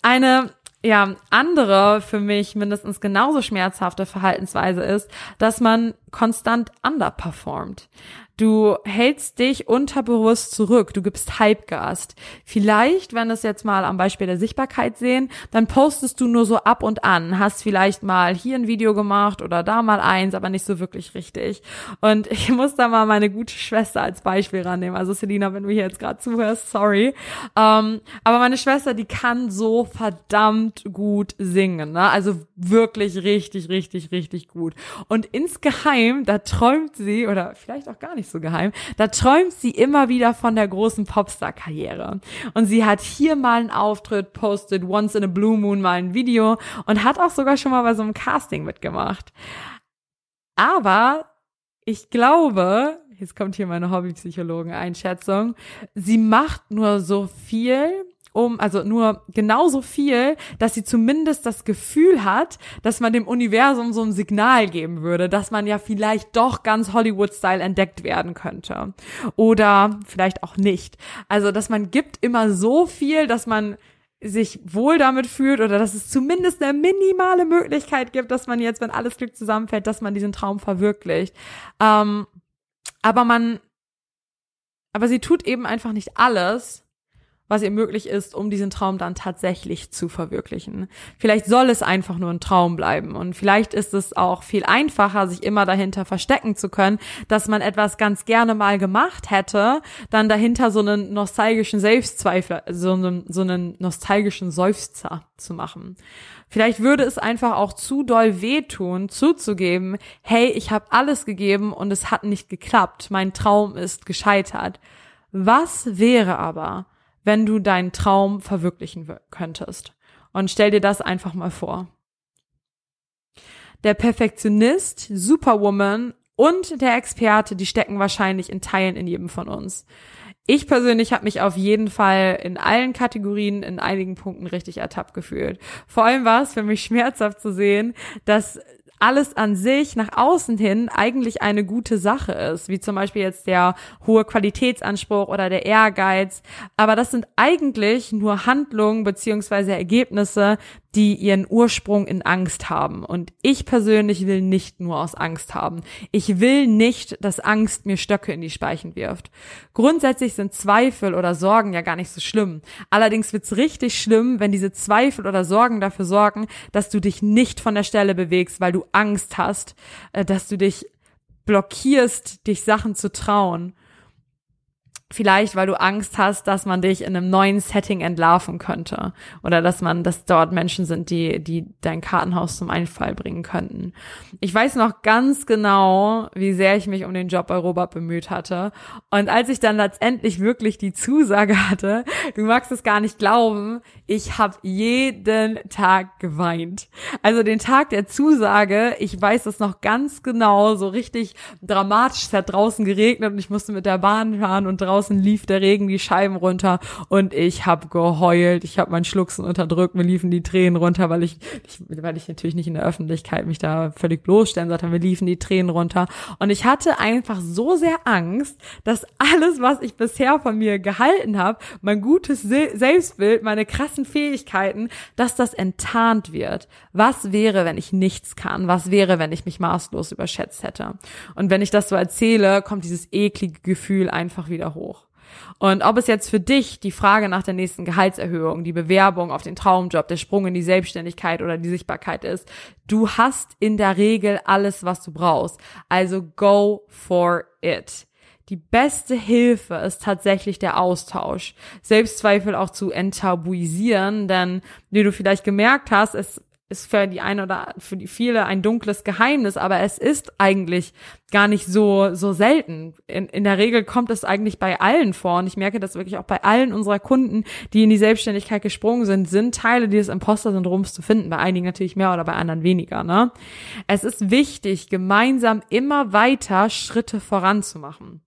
Eine 0.03 0.51
ja, 0.85 1.14
andere 1.31 2.03
für 2.03 2.20
mich 2.20 2.55
mindestens 2.55 3.01
genauso 3.01 3.40
schmerzhafte 3.40 4.05
Verhaltensweise 4.05 4.83
ist, 4.83 5.11
dass 5.38 5.61
man 5.61 5.94
konstant 6.11 6.70
underperformt. 6.83 7.88
Du 8.37 8.77
hältst 8.85 9.38
dich 9.38 9.68
unterbewusst 9.68 10.57
zurück, 10.57 10.92
du 10.92 11.03
gibst 11.03 11.38
Halbgas. 11.38 12.09
Vielleicht, 12.44 13.14
wenn 13.14 13.31
es 13.31 13.44
jetzt 13.44 13.64
mal 13.64 13.85
am 13.85 13.97
Beispiel 13.97 14.27
der 14.27 14.38
Sichtbarkeit 14.38 14.99
sehen, 14.99 15.31
dann 15.53 15.68
postest 15.68 16.20
du 16.20 16.27
nur 16.27 16.44
so 16.44 16.57
ab 16.57 16.83
und 16.83 17.05
an, 17.05 17.38
hast 17.38 17.62
vielleicht 17.62 18.03
mal 18.03 18.35
hier 18.35 18.57
ein 18.57 18.66
Video 18.66 18.92
gemacht 18.92 19.40
oder 19.40 19.62
da 19.62 19.83
mal 19.83 20.01
eins, 20.01 20.35
aber 20.35 20.49
nicht 20.49 20.66
so 20.66 20.81
wirklich 20.81 21.14
richtig. 21.14 21.62
Und 22.01 22.27
ich 22.33 22.51
muss 22.51 22.75
da 22.75 22.88
mal 22.88 23.07
meine 23.07 23.31
gute 23.31 23.55
Schwester 23.55 24.03
als 24.03 24.23
Beispiel 24.23 24.62
rannehmen. 24.62 24.97
Also 24.97 25.12
Selina, 25.12 25.55
wenn 25.55 25.62
du 25.62 25.68
hier 25.68 25.85
jetzt 25.85 26.01
gerade 26.01 26.18
zuhörst, 26.18 26.73
sorry. 26.73 27.14
Ähm, 27.55 28.01
aber 28.25 28.38
meine 28.40 28.59
Schwester, 28.59 28.94
die 28.94 29.05
kann 29.05 29.53
so 29.53 29.85
verdammt 29.85 30.73
gut 30.92 31.37
singen, 31.38 31.92
ne? 31.92 32.10
Also 32.10 32.40
wirklich 32.56 33.22
richtig, 33.22 33.68
richtig, 33.68 34.10
richtig 34.10 34.48
gut. 34.48 34.74
Und 35.06 35.26
insgeheim, 35.26 36.24
da 36.24 36.38
träumt 36.38 36.96
sie, 36.96 37.28
oder 37.28 37.54
vielleicht 37.54 37.88
auch 37.88 37.98
gar 38.00 38.16
nicht, 38.16 38.24
nicht 38.24 38.30
so 38.30 38.40
geheim, 38.40 38.72
da 38.96 39.08
träumt 39.08 39.52
sie 39.52 39.70
immer 39.70 40.08
wieder 40.08 40.34
von 40.34 40.56
der 40.56 40.66
großen 40.66 41.04
Popstar-Karriere. 41.04 42.20
Und 42.54 42.66
sie 42.66 42.84
hat 42.84 43.00
hier 43.00 43.37
mal 43.37 43.60
einen 43.60 43.70
Auftritt, 43.70 44.32
postet 44.32 44.84
once 44.84 45.14
in 45.14 45.24
a 45.24 45.26
blue 45.26 45.58
moon 45.58 45.80
mal 45.80 45.92
ein 45.92 46.14
Video 46.14 46.56
und 46.87 47.04
hat 47.04 47.20
auch 47.20 47.30
sogar 47.30 47.56
schon 47.56 47.72
mal 47.72 47.82
bei 47.82 47.94
so 47.94 48.02
einem 48.02 48.14
Casting 48.14 48.64
mitgemacht. 48.64 49.32
Aber 50.56 51.26
ich 51.84 52.10
glaube, 52.10 52.98
jetzt 53.18 53.37
kommt 53.37 53.56
hier 53.56 53.66
meine 53.66 53.90
Hobbypsychologen-Einschätzung, 53.90 55.54
sie 55.94 56.18
macht 56.18 56.70
nur 56.70 57.00
so 57.00 57.26
viel, 57.26 58.06
um, 58.35 58.59
also 58.59 58.83
nur 58.83 59.23
genauso 59.29 59.81
viel, 59.81 60.37
dass 60.59 60.75
sie 60.75 60.83
zumindest 60.83 61.47
das 61.47 61.64
Gefühl 61.64 62.25
hat, 62.25 62.59
dass 62.83 62.99
man 62.99 63.12
dem 63.12 63.29
Universum 63.29 63.92
so 63.92 64.03
ein 64.03 64.12
Signal 64.12 64.68
geben 64.68 65.03
würde, 65.03 65.29
dass 65.29 65.53
man 65.53 65.68
ja 65.68 65.79
vielleicht 65.79 66.37
doch 66.37 66.64
ganz 66.64 66.92
Hollywood-Style 66.92 67.62
entdeckt 67.62 68.03
werden 68.03 68.35
könnte. 68.35 68.92
Oder 69.37 70.01
vielleicht 70.05 70.42
auch 70.42 70.57
nicht. 70.57 70.99
Also, 71.29 71.53
dass 71.53 71.68
man 71.68 71.92
gibt 71.92 72.18
immer 72.23 72.51
so 72.51 72.87
viel, 72.87 73.29
dass 73.29 73.47
man 73.47 73.77
sich 74.20 74.59
wohl 74.64 74.99
damit 74.99 75.29
fühlt 75.29 75.61
oder 75.61 75.79
dass 75.79 75.94
es 75.94 76.11
zumindest 76.11 76.61
eine 76.61 76.73
minimale 76.73 77.44
Möglichkeit 77.44 78.12
gibt, 78.12 78.33
dass 78.33 78.49
man 78.49 78.59
jetzt, 78.59 78.81
wenn 78.81 78.90
alles 78.90 79.16
Glück 79.16 79.37
zusammenfällt, 79.37 79.87
dass 79.87 80.01
man 80.01 80.12
diesen 80.12 80.33
Traum 80.33 80.59
verwirklicht. 80.59 81.37
Ähm, 81.81 82.27
aber 83.03 83.25
man 83.25 83.61
aber 84.94 85.09
sie 85.09 85.18
tut 85.18 85.44
eben 85.44 85.66
einfach 85.66 85.92
nicht 85.92 86.16
alles, 86.16 86.84
was 87.55 87.62
ihr 87.62 87.71
möglich 87.71 88.09
ist, 88.09 88.35
um 88.35 88.51
diesen 88.51 88.69
Traum 88.69 88.99
dann 88.99 89.14
tatsächlich 89.14 89.93
zu 89.93 90.09
verwirklichen. 90.09 90.88
Vielleicht 91.19 91.47
soll 91.47 91.71
es 91.71 91.85
einfach 91.85 92.19
nur 92.19 92.31
ein 92.31 92.40
Traum 92.40 92.75
bleiben 92.75 93.14
und 93.14 93.35
vielleicht 93.35 93.75
ist 93.75 93.95
es 93.95 94.17
auch 94.17 94.43
viel 94.43 94.64
einfacher, 94.64 95.29
sich 95.29 95.45
immer 95.45 95.64
dahinter 95.64 96.05
verstecken 96.05 96.57
zu 96.57 96.69
können, 96.69 96.99
dass 97.29 97.47
man 97.47 97.61
etwas 97.61 97.97
ganz 97.97 98.25
gerne 98.25 98.57
mal 98.57 98.79
gemacht 98.79 99.31
hätte, 99.31 99.83
dann 100.11 100.29
dahinter 100.29 100.73
so 100.73 100.81
einen 100.81 101.12
nostalgischen 101.12 101.79
Selbstzweifler, 101.79 102.64
so 102.71 102.95
einen, 102.95 103.25
so 103.29 103.43
einen 103.43 103.77
nostalgischen 103.79 104.51
Seufzer 104.51 105.23
zu 105.37 105.55
machen. 105.55 105.95
Vielleicht 106.49 106.81
würde 106.81 107.05
es 107.05 107.19
einfach 107.19 107.57
auch 107.57 107.73
zu 107.73 108.03
doll 108.03 108.40
wehtun, 108.40 109.09
zuzugeben, 109.09 109.97
hey, 110.23 110.47
ich 110.47 110.73
habe 110.73 110.87
alles 110.90 111.25
gegeben 111.25 111.73
und 111.73 111.93
es 111.93 112.11
hat 112.11 112.25
nicht 112.25 112.49
geklappt, 112.49 113.12
mein 113.12 113.33
Traum 113.33 113.77
ist 113.77 114.07
gescheitert. 114.07 114.81
Was 115.31 115.99
wäre 115.99 116.37
aber, 116.40 116.87
wenn 117.24 117.46
du 117.46 117.58
deinen 117.58 117.92
Traum 117.92 118.40
verwirklichen 118.40 119.12
könntest. 119.30 119.94
Und 120.32 120.50
stell 120.50 120.70
dir 120.70 120.80
das 120.80 121.00
einfach 121.00 121.34
mal 121.34 121.50
vor. 121.50 121.88
Der 123.82 123.94
Perfektionist, 123.94 125.08
Superwoman 125.12 126.14
und 126.37 126.80
der 126.80 126.96
Experte, 126.96 127.56
die 127.56 127.66
stecken 127.66 127.98
wahrscheinlich 127.98 128.50
in 128.50 128.60
Teilen 128.60 128.96
in 128.96 129.06
jedem 129.06 129.28
von 129.28 129.48
uns. 129.48 129.87
Ich 130.46 130.66
persönlich 130.66 131.12
habe 131.12 131.24
mich 131.24 131.40
auf 131.40 131.56
jeden 131.56 131.88
Fall 131.88 132.38
in 132.42 132.58
allen 132.58 132.92
Kategorien 132.92 133.62
in 133.62 133.78
einigen 133.78 134.14
Punkten 134.14 134.46
richtig 134.46 134.78
ertappt 134.78 135.14
gefühlt. 135.14 135.58
Vor 135.87 136.04
allem 136.04 136.24
war 136.24 136.42
es 136.42 136.52
für 136.52 136.62
mich 136.62 136.82
schmerzhaft 136.82 137.40
zu 137.40 137.52
sehen, 137.52 137.94
dass 138.26 138.60
alles 138.98 139.37
an 139.37 139.57
sich 139.57 139.96
nach 139.96 140.16
außen 140.16 140.59
hin 140.59 140.88
eigentlich 140.88 141.42
eine 141.42 141.64
gute 141.64 141.98
Sache 141.98 142.33
ist, 142.33 142.68
wie 142.68 142.80
zum 142.80 142.94
Beispiel 142.94 143.22
jetzt 143.22 143.46
der 143.46 143.74
hohe 144.07 144.24
Qualitätsanspruch 144.24 145.28
oder 145.28 145.50
der 145.50 145.66
Ehrgeiz. 145.66 146.42
Aber 146.76 146.96
das 146.96 147.11
sind 147.11 147.26
eigentlich 147.37 148.12
nur 148.12 148.46
Handlungen 148.46 149.04
beziehungsweise 149.04 149.72
Ergebnisse, 149.72 150.59
die 150.94 151.14
ihren 151.14 151.46
Ursprung 151.48 152.07
in 152.07 152.22
Angst 152.22 152.70
haben. 152.70 153.04
Und 153.04 153.33
ich 153.42 153.64
persönlich 153.64 154.26
will 154.26 154.40
nicht 154.40 154.80
nur 154.80 154.98
aus 155.00 155.14
Angst 155.14 155.54
haben. 155.54 155.83
Ich 156.12 156.40
will 156.40 156.66
nicht, 156.66 157.16
dass 157.22 157.40
Angst 157.40 157.87
mir 157.87 157.96
Stöcke 157.96 158.33
in 158.33 158.40
die 158.40 158.50
Speichen 158.50 158.96
wirft. 158.96 159.30
Grundsätzlich 159.72 160.35
sind 160.35 160.54
Zweifel 160.54 161.14
oder 161.14 161.35
Sorgen 161.35 161.72
ja 161.72 161.80
gar 161.80 161.96
nicht 161.96 162.11
so 162.11 162.20
schlimm. 162.20 162.62
Allerdings 162.90 163.33
wird's 163.33 163.57
richtig 163.57 164.00
schlimm, 164.00 164.40
wenn 164.40 164.52
diese 164.52 164.72
Zweifel 164.72 165.26
oder 165.26 165.44
Sorgen 165.44 165.80
dafür 165.80 166.04
sorgen, 166.04 166.46
dass 166.72 166.90
du 166.90 167.00
dich 167.00 167.22
nicht 167.22 167.61
von 167.61 167.74
der 167.74 167.85
Stelle 167.85 168.14
bewegst, 168.14 168.61
weil 168.61 168.72
du 168.72 168.85
Angst 168.92 169.38
hast, 169.38 169.74
äh, 170.12 170.24
dass 170.24 170.48
du 170.48 170.57
dich 170.57 170.87
blockierst, 171.46 172.46
dich 172.46 172.62
Sachen 172.62 172.94
zu 172.94 173.12
trauen. 173.12 173.74
Vielleicht, 175.12 175.55
weil 175.55 175.67
du 175.67 175.79
Angst 175.79 176.17
hast, 176.17 176.49
dass 176.49 176.64
man 176.64 176.81
dich 176.81 177.03
in 177.03 177.14
einem 177.14 177.29
neuen 177.29 177.61
Setting 177.61 178.01
entlarven 178.01 178.59
könnte. 178.59 179.12
Oder 179.43 179.61
dass 179.61 179.83
man, 179.83 180.03
dass 180.03 180.25
dort 180.25 180.51
Menschen 180.51 180.87
sind, 180.87 181.11
die, 181.11 181.45
die 181.45 181.67
dein 181.83 182.01
Kartenhaus 182.01 182.57
zum 182.57 182.71
Einfall 182.71 183.14
bringen 183.14 183.43
könnten. 183.43 183.93
Ich 184.40 184.53
weiß 184.53 184.77
noch 184.77 185.03
ganz 185.03 185.45
genau, 185.45 186.31
wie 186.35 186.55
sehr 186.55 186.77
ich 186.77 186.87
mich 186.87 187.05
um 187.05 187.12
den 187.12 187.29
Job 187.29 187.49
bei 187.49 187.57
Robert 187.57 187.93
bemüht 187.93 188.31
hatte. 188.31 188.73
Und 189.11 189.29
als 189.29 189.51
ich 189.51 189.61
dann 189.61 189.77
letztendlich 189.77 190.40
wirklich 190.40 190.79
die 190.79 190.95
Zusage 190.95 191.71
hatte, 191.71 192.05
du 192.35 192.40
magst 192.40 192.73
es 192.73 192.83
gar 192.83 193.01
nicht 193.01 193.19
glauben, 193.19 193.83
ich 194.07 194.38
habe 194.38 194.57
jeden 194.62 195.61
Tag 195.69 196.19
geweint. 196.19 196.88
Also 197.23 197.43
den 197.43 197.59
Tag 197.59 197.90
der 197.90 198.07
Zusage, 198.07 198.97
ich 198.99 199.21
weiß 199.21 199.47
es 199.47 199.59
noch 199.59 199.83
ganz 199.83 200.23
genau, 200.23 200.75
so 200.77 200.88
richtig 200.88 201.37
dramatisch, 201.62 202.25
es 202.25 202.33
hat 202.33 202.53
draußen 202.53 202.87
geregnet 202.87 203.33
und 203.33 203.38
ich 203.38 203.51
musste 203.51 203.73
mit 203.73 203.87
der 203.87 203.99
Bahn 203.99 204.40
fahren 204.40 204.67
und 204.67 204.81
draußen 204.81 204.93
draußen 204.94 205.18
lief 205.18 205.44
der 205.44 205.61
Regen 205.61 205.88
die 205.88 205.98
Scheiben 205.98 206.37
runter 206.37 206.78
und 207.09 207.35
ich 207.35 207.66
habe 207.66 207.88
geheult. 207.88 208.62
Ich 208.62 208.78
habe 208.78 208.92
mein 208.92 209.04
Schluchzen 209.04 209.44
unterdrückt, 209.44 209.96
mir 209.96 210.04
liefen 210.04 210.30
die 210.30 210.42
Tränen 210.42 210.76
runter, 210.76 211.11
weil 211.11 211.24
ich, 211.24 211.38
ich, 211.66 211.80
weil 211.88 212.16
ich 212.16 212.28
natürlich 212.28 212.54
nicht 212.54 212.68
in 212.68 212.74
der 212.74 212.85
Öffentlichkeit 212.85 213.46
mich 213.46 213.59
da 213.59 213.90
völlig 213.96 214.22
bloßstellen 214.22 214.68
sollte. 214.68 214.87
Mir 214.87 214.98
liefen 214.98 215.26
die 215.26 215.38
Tränen 215.38 215.70
runter 215.70 216.07
und 216.38 216.50
ich 216.50 216.64
hatte 216.64 217.00
einfach 217.00 217.40
so 217.40 217.74
sehr 217.74 217.96
Angst, 218.04 218.61
dass 218.85 219.04
alles, 219.18 219.61
was 219.61 219.83
ich 219.83 219.94
bisher 219.94 220.38
von 220.38 220.57
mir 220.57 220.78
gehalten 220.78 221.38
habe, 221.38 221.59
mein 221.80 222.00
gutes 222.00 222.42
Selbstbild, 222.42 223.42
meine 223.42 223.66
krassen 223.66 224.04
Fähigkeiten, 224.04 224.90
dass 225.16 225.35
das 225.35 225.54
enttarnt 225.54 226.33
wird. 226.33 226.68
Was 226.92 227.33
wäre, 227.33 227.64
wenn 227.64 227.78
ich 227.78 227.92
nichts 227.92 228.37
kann? 228.37 228.68
Was 228.68 228.92
wäre, 228.92 229.18
wenn 229.18 229.33
ich 229.33 229.44
mich 229.44 229.59
maßlos 229.59 230.12
überschätzt 230.12 230.62
hätte? 230.62 230.94
Und 231.35 231.50
wenn 231.50 231.62
ich 231.62 231.70
das 231.70 231.88
so 231.88 231.96
erzähle, 231.96 232.62
kommt 232.62 232.85
dieses 232.85 233.09
eklige 233.11 233.61
Gefühl 233.61 234.09
einfach 234.09 234.48
wieder 234.48 234.74
hoch. 234.76 234.84
Und 235.59 235.83
ob 235.83 235.99
es 235.99 236.07
jetzt 236.07 236.31
für 236.31 236.40
dich 236.40 236.81
die 236.81 236.90
Frage 236.90 237.29
nach 237.29 237.42
der 237.42 237.55
nächsten 237.55 237.85
Gehaltserhöhung, 237.85 238.64
die 238.64 238.73
Bewerbung 238.73 239.31
auf 239.31 239.42
den 239.42 239.57
Traumjob, 239.57 240.09
der 240.09 240.16
Sprung 240.16 240.47
in 240.47 240.55
die 240.55 240.62
Selbstständigkeit 240.62 241.42
oder 241.42 241.59
die 241.59 241.68
Sichtbarkeit 241.68 242.25
ist, 242.25 242.51
du 242.87 243.09
hast 243.09 243.57
in 243.61 243.77
der 243.77 243.97
Regel 243.97 244.40
alles, 244.44 244.85
was 244.85 245.03
du 245.03 245.12
brauchst. 245.12 245.59
Also 245.88 246.23
go 246.23 246.85
for 246.88 247.44
it. 247.61 248.07
Die 248.51 248.57
beste 248.57 249.14
Hilfe 249.14 249.77
ist 249.77 250.03
tatsächlich 250.03 250.59
der 250.59 250.79
Austausch. 250.79 251.55
Selbstzweifel 251.81 252.55
auch 252.55 252.68
zu 252.68 252.90
enttabuisieren, 252.90 254.29
denn 254.29 254.61
wie 254.90 255.03
du 255.03 255.12
vielleicht 255.12 255.44
gemerkt 255.44 255.90
hast, 255.90 256.14
es 256.14 256.43
ist 256.68 256.90
für 256.90 257.07
die 257.07 257.20
eine 257.20 257.42
oder 257.42 257.74
für 257.79 257.96
die 257.96 258.07
viele 258.07 258.46
ein 258.46 258.62
dunkles 258.62 259.05
Geheimnis, 259.05 259.57
aber 259.57 259.81
es 259.81 259.98
ist 259.98 260.33
eigentlich 260.38 260.94
gar 261.31 261.46
nicht 261.46 261.66
so, 261.66 262.14
so 262.14 262.33
selten. 262.33 262.94
In, 263.07 263.27
in 263.27 263.44
der 263.44 263.59
Regel 263.59 263.85
kommt 263.85 264.11
es 264.11 264.24
eigentlich 264.24 264.59
bei 264.59 264.81
allen 264.81 265.12
vor 265.12 265.38
und 265.38 265.46
ich 265.46 265.57
merke 265.57 265.79
das 265.79 265.94
wirklich 265.94 266.16
auch 266.16 266.24
bei 266.24 266.42
allen 266.42 266.72
unserer 266.72 266.98
Kunden, 266.98 267.44
die 267.72 267.85
in 267.85 267.90
die 267.90 267.98
Selbstständigkeit 267.98 268.62
gesprungen 268.62 269.05
sind, 269.05 269.29
sind 269.29 269.55
Teile 269.55 269.88
dieses 269.88 270.09
Imposter-Syndroms 270.09 270.94
zu 270.94 271.03
finden. 271.03 271.31
Bei 271.31 271.38
einigen 271.38 271.66
natürlich 271.66 271.96
mehr 271.96 272.12
oder 272.12 272.24
bei 272.24 272.33
anderen 272.33 272.62
weniger, 272.62 273.05
ne? 273.05 273.31
Es 273.87 274.05
ist 274.05 274.31
wichtig, 274.31 274.88
gemeinsam 274.88 275.62
immer 275.68 276.12
weiter 276.12 276.70
Schritte 276.70 277.20
voranzumachen. 277.20 278.22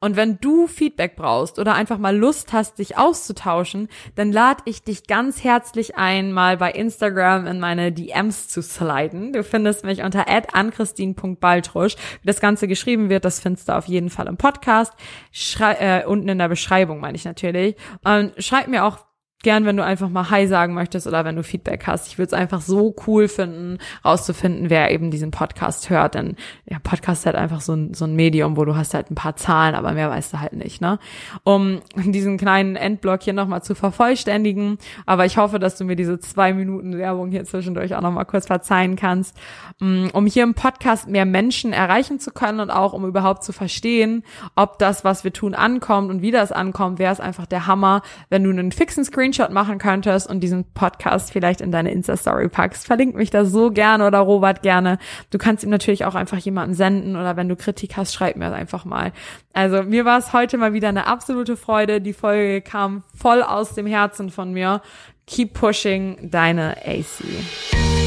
Und 0.00 0.16
wenn 0.16 0.38
du 0.40 0.66
Feedback 0.66 1.16
brauchst 1.16 1.58
oder 1.58 1.74
einfach 1.74 1.98
mal 1.98 2.16
Lust 2.16 2.52
hast, 2.52 2.78
dich 2.78 2.98
auszutauschen, 2.98 3.88
dann 4.14 4.32
lade 4.32 4.62
ich 4.66 4.82
dich 4.82 5.06
ganz 5.06 5.42
herzlich 5.42 5.96
ein, 5.96 6.32
mal 6.32 6.56
bei 6.56 6.70
Instagram 6.70 7.46
in 7.46 7.60
meine 7.60 7.92
DMs 7.92 8.48
zu 8.48 8.62
sliden. 8.62 9.32
Du 9.32 9.42
findest 9.42 9.84
mich 9.84 10.02
unter 10.02 10.26
anchristine.baltrusch. 10.28 11.96
Wie 12.22 12.26
das 12.26 12.40
Ganze 12.40 12.68
geschrieben 12.68 13.08
wird, 13.10 13.24
das 13.24 13.40
findest 13.40 13.68
du 13.68 13.76
auf 13.76 13.86
jeden 13.86 14.10
Fall 14.10 14.26
im 14.26 14.36
Podcast. 14.36 14.92
Schrei 15.32 15.72
äh, 15.74 16.04
unten 16.06 16.28
in 16.28 16.38
der 16.38 16.48
Beschreibung 16.48 17.00
meine 17.00 17.16
ich 17.16 17.24
natürlich. 17.24 17.76
Und 18.04 18.32
schreib 18.42 18.68
mir 18.68 18.84
auch 18.84 19.05
gern, 19.46 19.64
wenn 19.64 19.76
du 19.76 19.84
einfach 19.84 20.08
mal 20.08 20.28
Hi 20.30 20.48
sagen 20.48 20.74
möchtest 20.74 21.06
oder 21.06 21.24
wenn 21.24 21.36
du 21.36 21.44
Feedback 21.44 21.86
hast. 21.86 22.08
Ich 22.08 22.18
würde 22.18 22.26
es 22.26 22.32
einfach 22.32 22.60
so 22.60 22.96
cool 23.06 23.28
finden, 23.28 23.78
rauszufinden, 24.04 24.70
wer 24.70 24.90
eben 24.90 25.12
diesen 25.12 25.30
Podcast 25.30 25.88
hört. 25.88 26.16
Denn 26.16 26.34
ja, 26.68 26.80
Podcast 26.80 27.20
ist 27.20 27.26
halt 27.26 27.36
einfach 27.36 27.60
so 27.60 27.72
ein, 27.72 27.94
so 27.94 28.06
ein 28.06 28.16
Medium, 28.16 28.56
wo 28.56 28.64
du 28.64 28.74
hast 28.74 28.92
halt 28.92 29.08
ein 29.08 29.14
paar 29.14 29.36
Zahlen, 29.36 29.76
aber 29.76 29.92
mehr 29.92 30.10
weißt 30.10 30.32
du 30.32 30.40
halt 30.40 30.54
nicht, 30.54 30.80
ne? 30.80 30.98
Um 31.44 31.78
diesen 31.94 32.38
kleinen 32.38 32.74
Endblock 32.74 33.22
hier 33.22 33.34
nochmal 33.34 33.62
zu 33.62 33.76
vervollständigen. 33.76 34.78
Aber 35.06 35.26
ich 35.26 35.36
hoffe, 35.36 35.60
dass 35.60 35.78
du 35.78 35.84
mir 35.84 35.94
diese 35.94 36.18
zwei 36.18 36.52
Minuten 36.52 36.98
Werbung 36.98 37.30
hier 37.30 37.44
zwischendurch 37.44 37.94
auch 37.94 38.02
nochmal 38.02 38.24
kurz 38.24 38.46
verzeihen 38.46 38.96
kannst. 38.96 39.36
Mm, 39.78 40.08
um 40.12 40.26
hier 40.26 40.42
im 40.42 40.54
Podcast 40.54 41.06
mehr 41.06 41.24
Menschen 41.24 41.72
erreichen 41.72 42.18
zu 42.18 42.32
können 42.32 42.58
und 42.58 42.70
auch 42.70 42.92
um 42.94 43.06
überhaupt 43.06 43.44
zu 43.44 43.52
verstehen, 43.52 44.24
ob 44.56 44.80
das, 44.80 45.04
was 45.04 45.22
wir 45.22 45.32
tun, 45.32 45.54
ankommt 45.54 46.10
und 46.10 46.20
wie 46.20 46.32
das 46.32 46.50
ankommt, 46.50 46.98
wäre 46.98 47.12
es 47.12 47.20
einfach 47.20 47.46
der 47.46 47.68
Hammer, 47.68 48.02
wenn 48.28 48.42
du 48.42 48.50
einen 48.50 48.72
fixen 48.72 49.04
Screen 49.04 49.34
Screenshot 49.36 49.52
machen 49.52 49.78
könntest 49.78 50.28
und 50.28 50.40
diesen 50.40 50.64
Podcast 50.72 51.30
vielleicht 51.32 51.60
in 51.60 51.70
deine 51.70 51.90
Insta-Story 51.90 52.48
packst. 52.48 52.86
Verlink 52.86 53.14
mich 53.14 53.30
da 53.30 53.44
so 53.44 53.70
gerne 53.70 54.06
oder 54.06 54.18
Robert 54.20 54.62
gerne. 54.62 54.98
Du 55.30 55.38
kannst 55.38 55.62
ihm 55.62 55.70
natürlich 55.70 56.04
auch 56.04 56.14
einfach 56.14 56.38
jemanden 56.38 56.74
senden 56.74 57.16
oder 57.16 57.36
wenn 57.36 57.48
du 57.48 57.56
Kritik 57.56 57.96
hast, 57.96 58.14
schreib 58.14 58.36
mir 58.36 58.52
einfach 58.52 58.84
mal. 58.84 59.12
Also 59.52 59.82
mir 59.82 60.04
war 60.04 60.18
es 60.18 60.32
heute 60.32 60.56
mal 60.56 60.72
wieder 60.72 60.88
eine 60.88 61.06
absolute 61.06 61.56
Freude. 61.56 62.00
Die 62.00 62.12
Folge 62.12 62.62
kam 62.62 63.04
voll 63.14 63.42
aus 63.42 63.74
dem 63.74 63.86
Herzen 63.86 64.30
von 64.30 64.52
mir. 64.52 64.80
Keep 65.26 65.54
pushing, 65.54 66.30
deine 66.30 66.76
AC. 66.86 68.05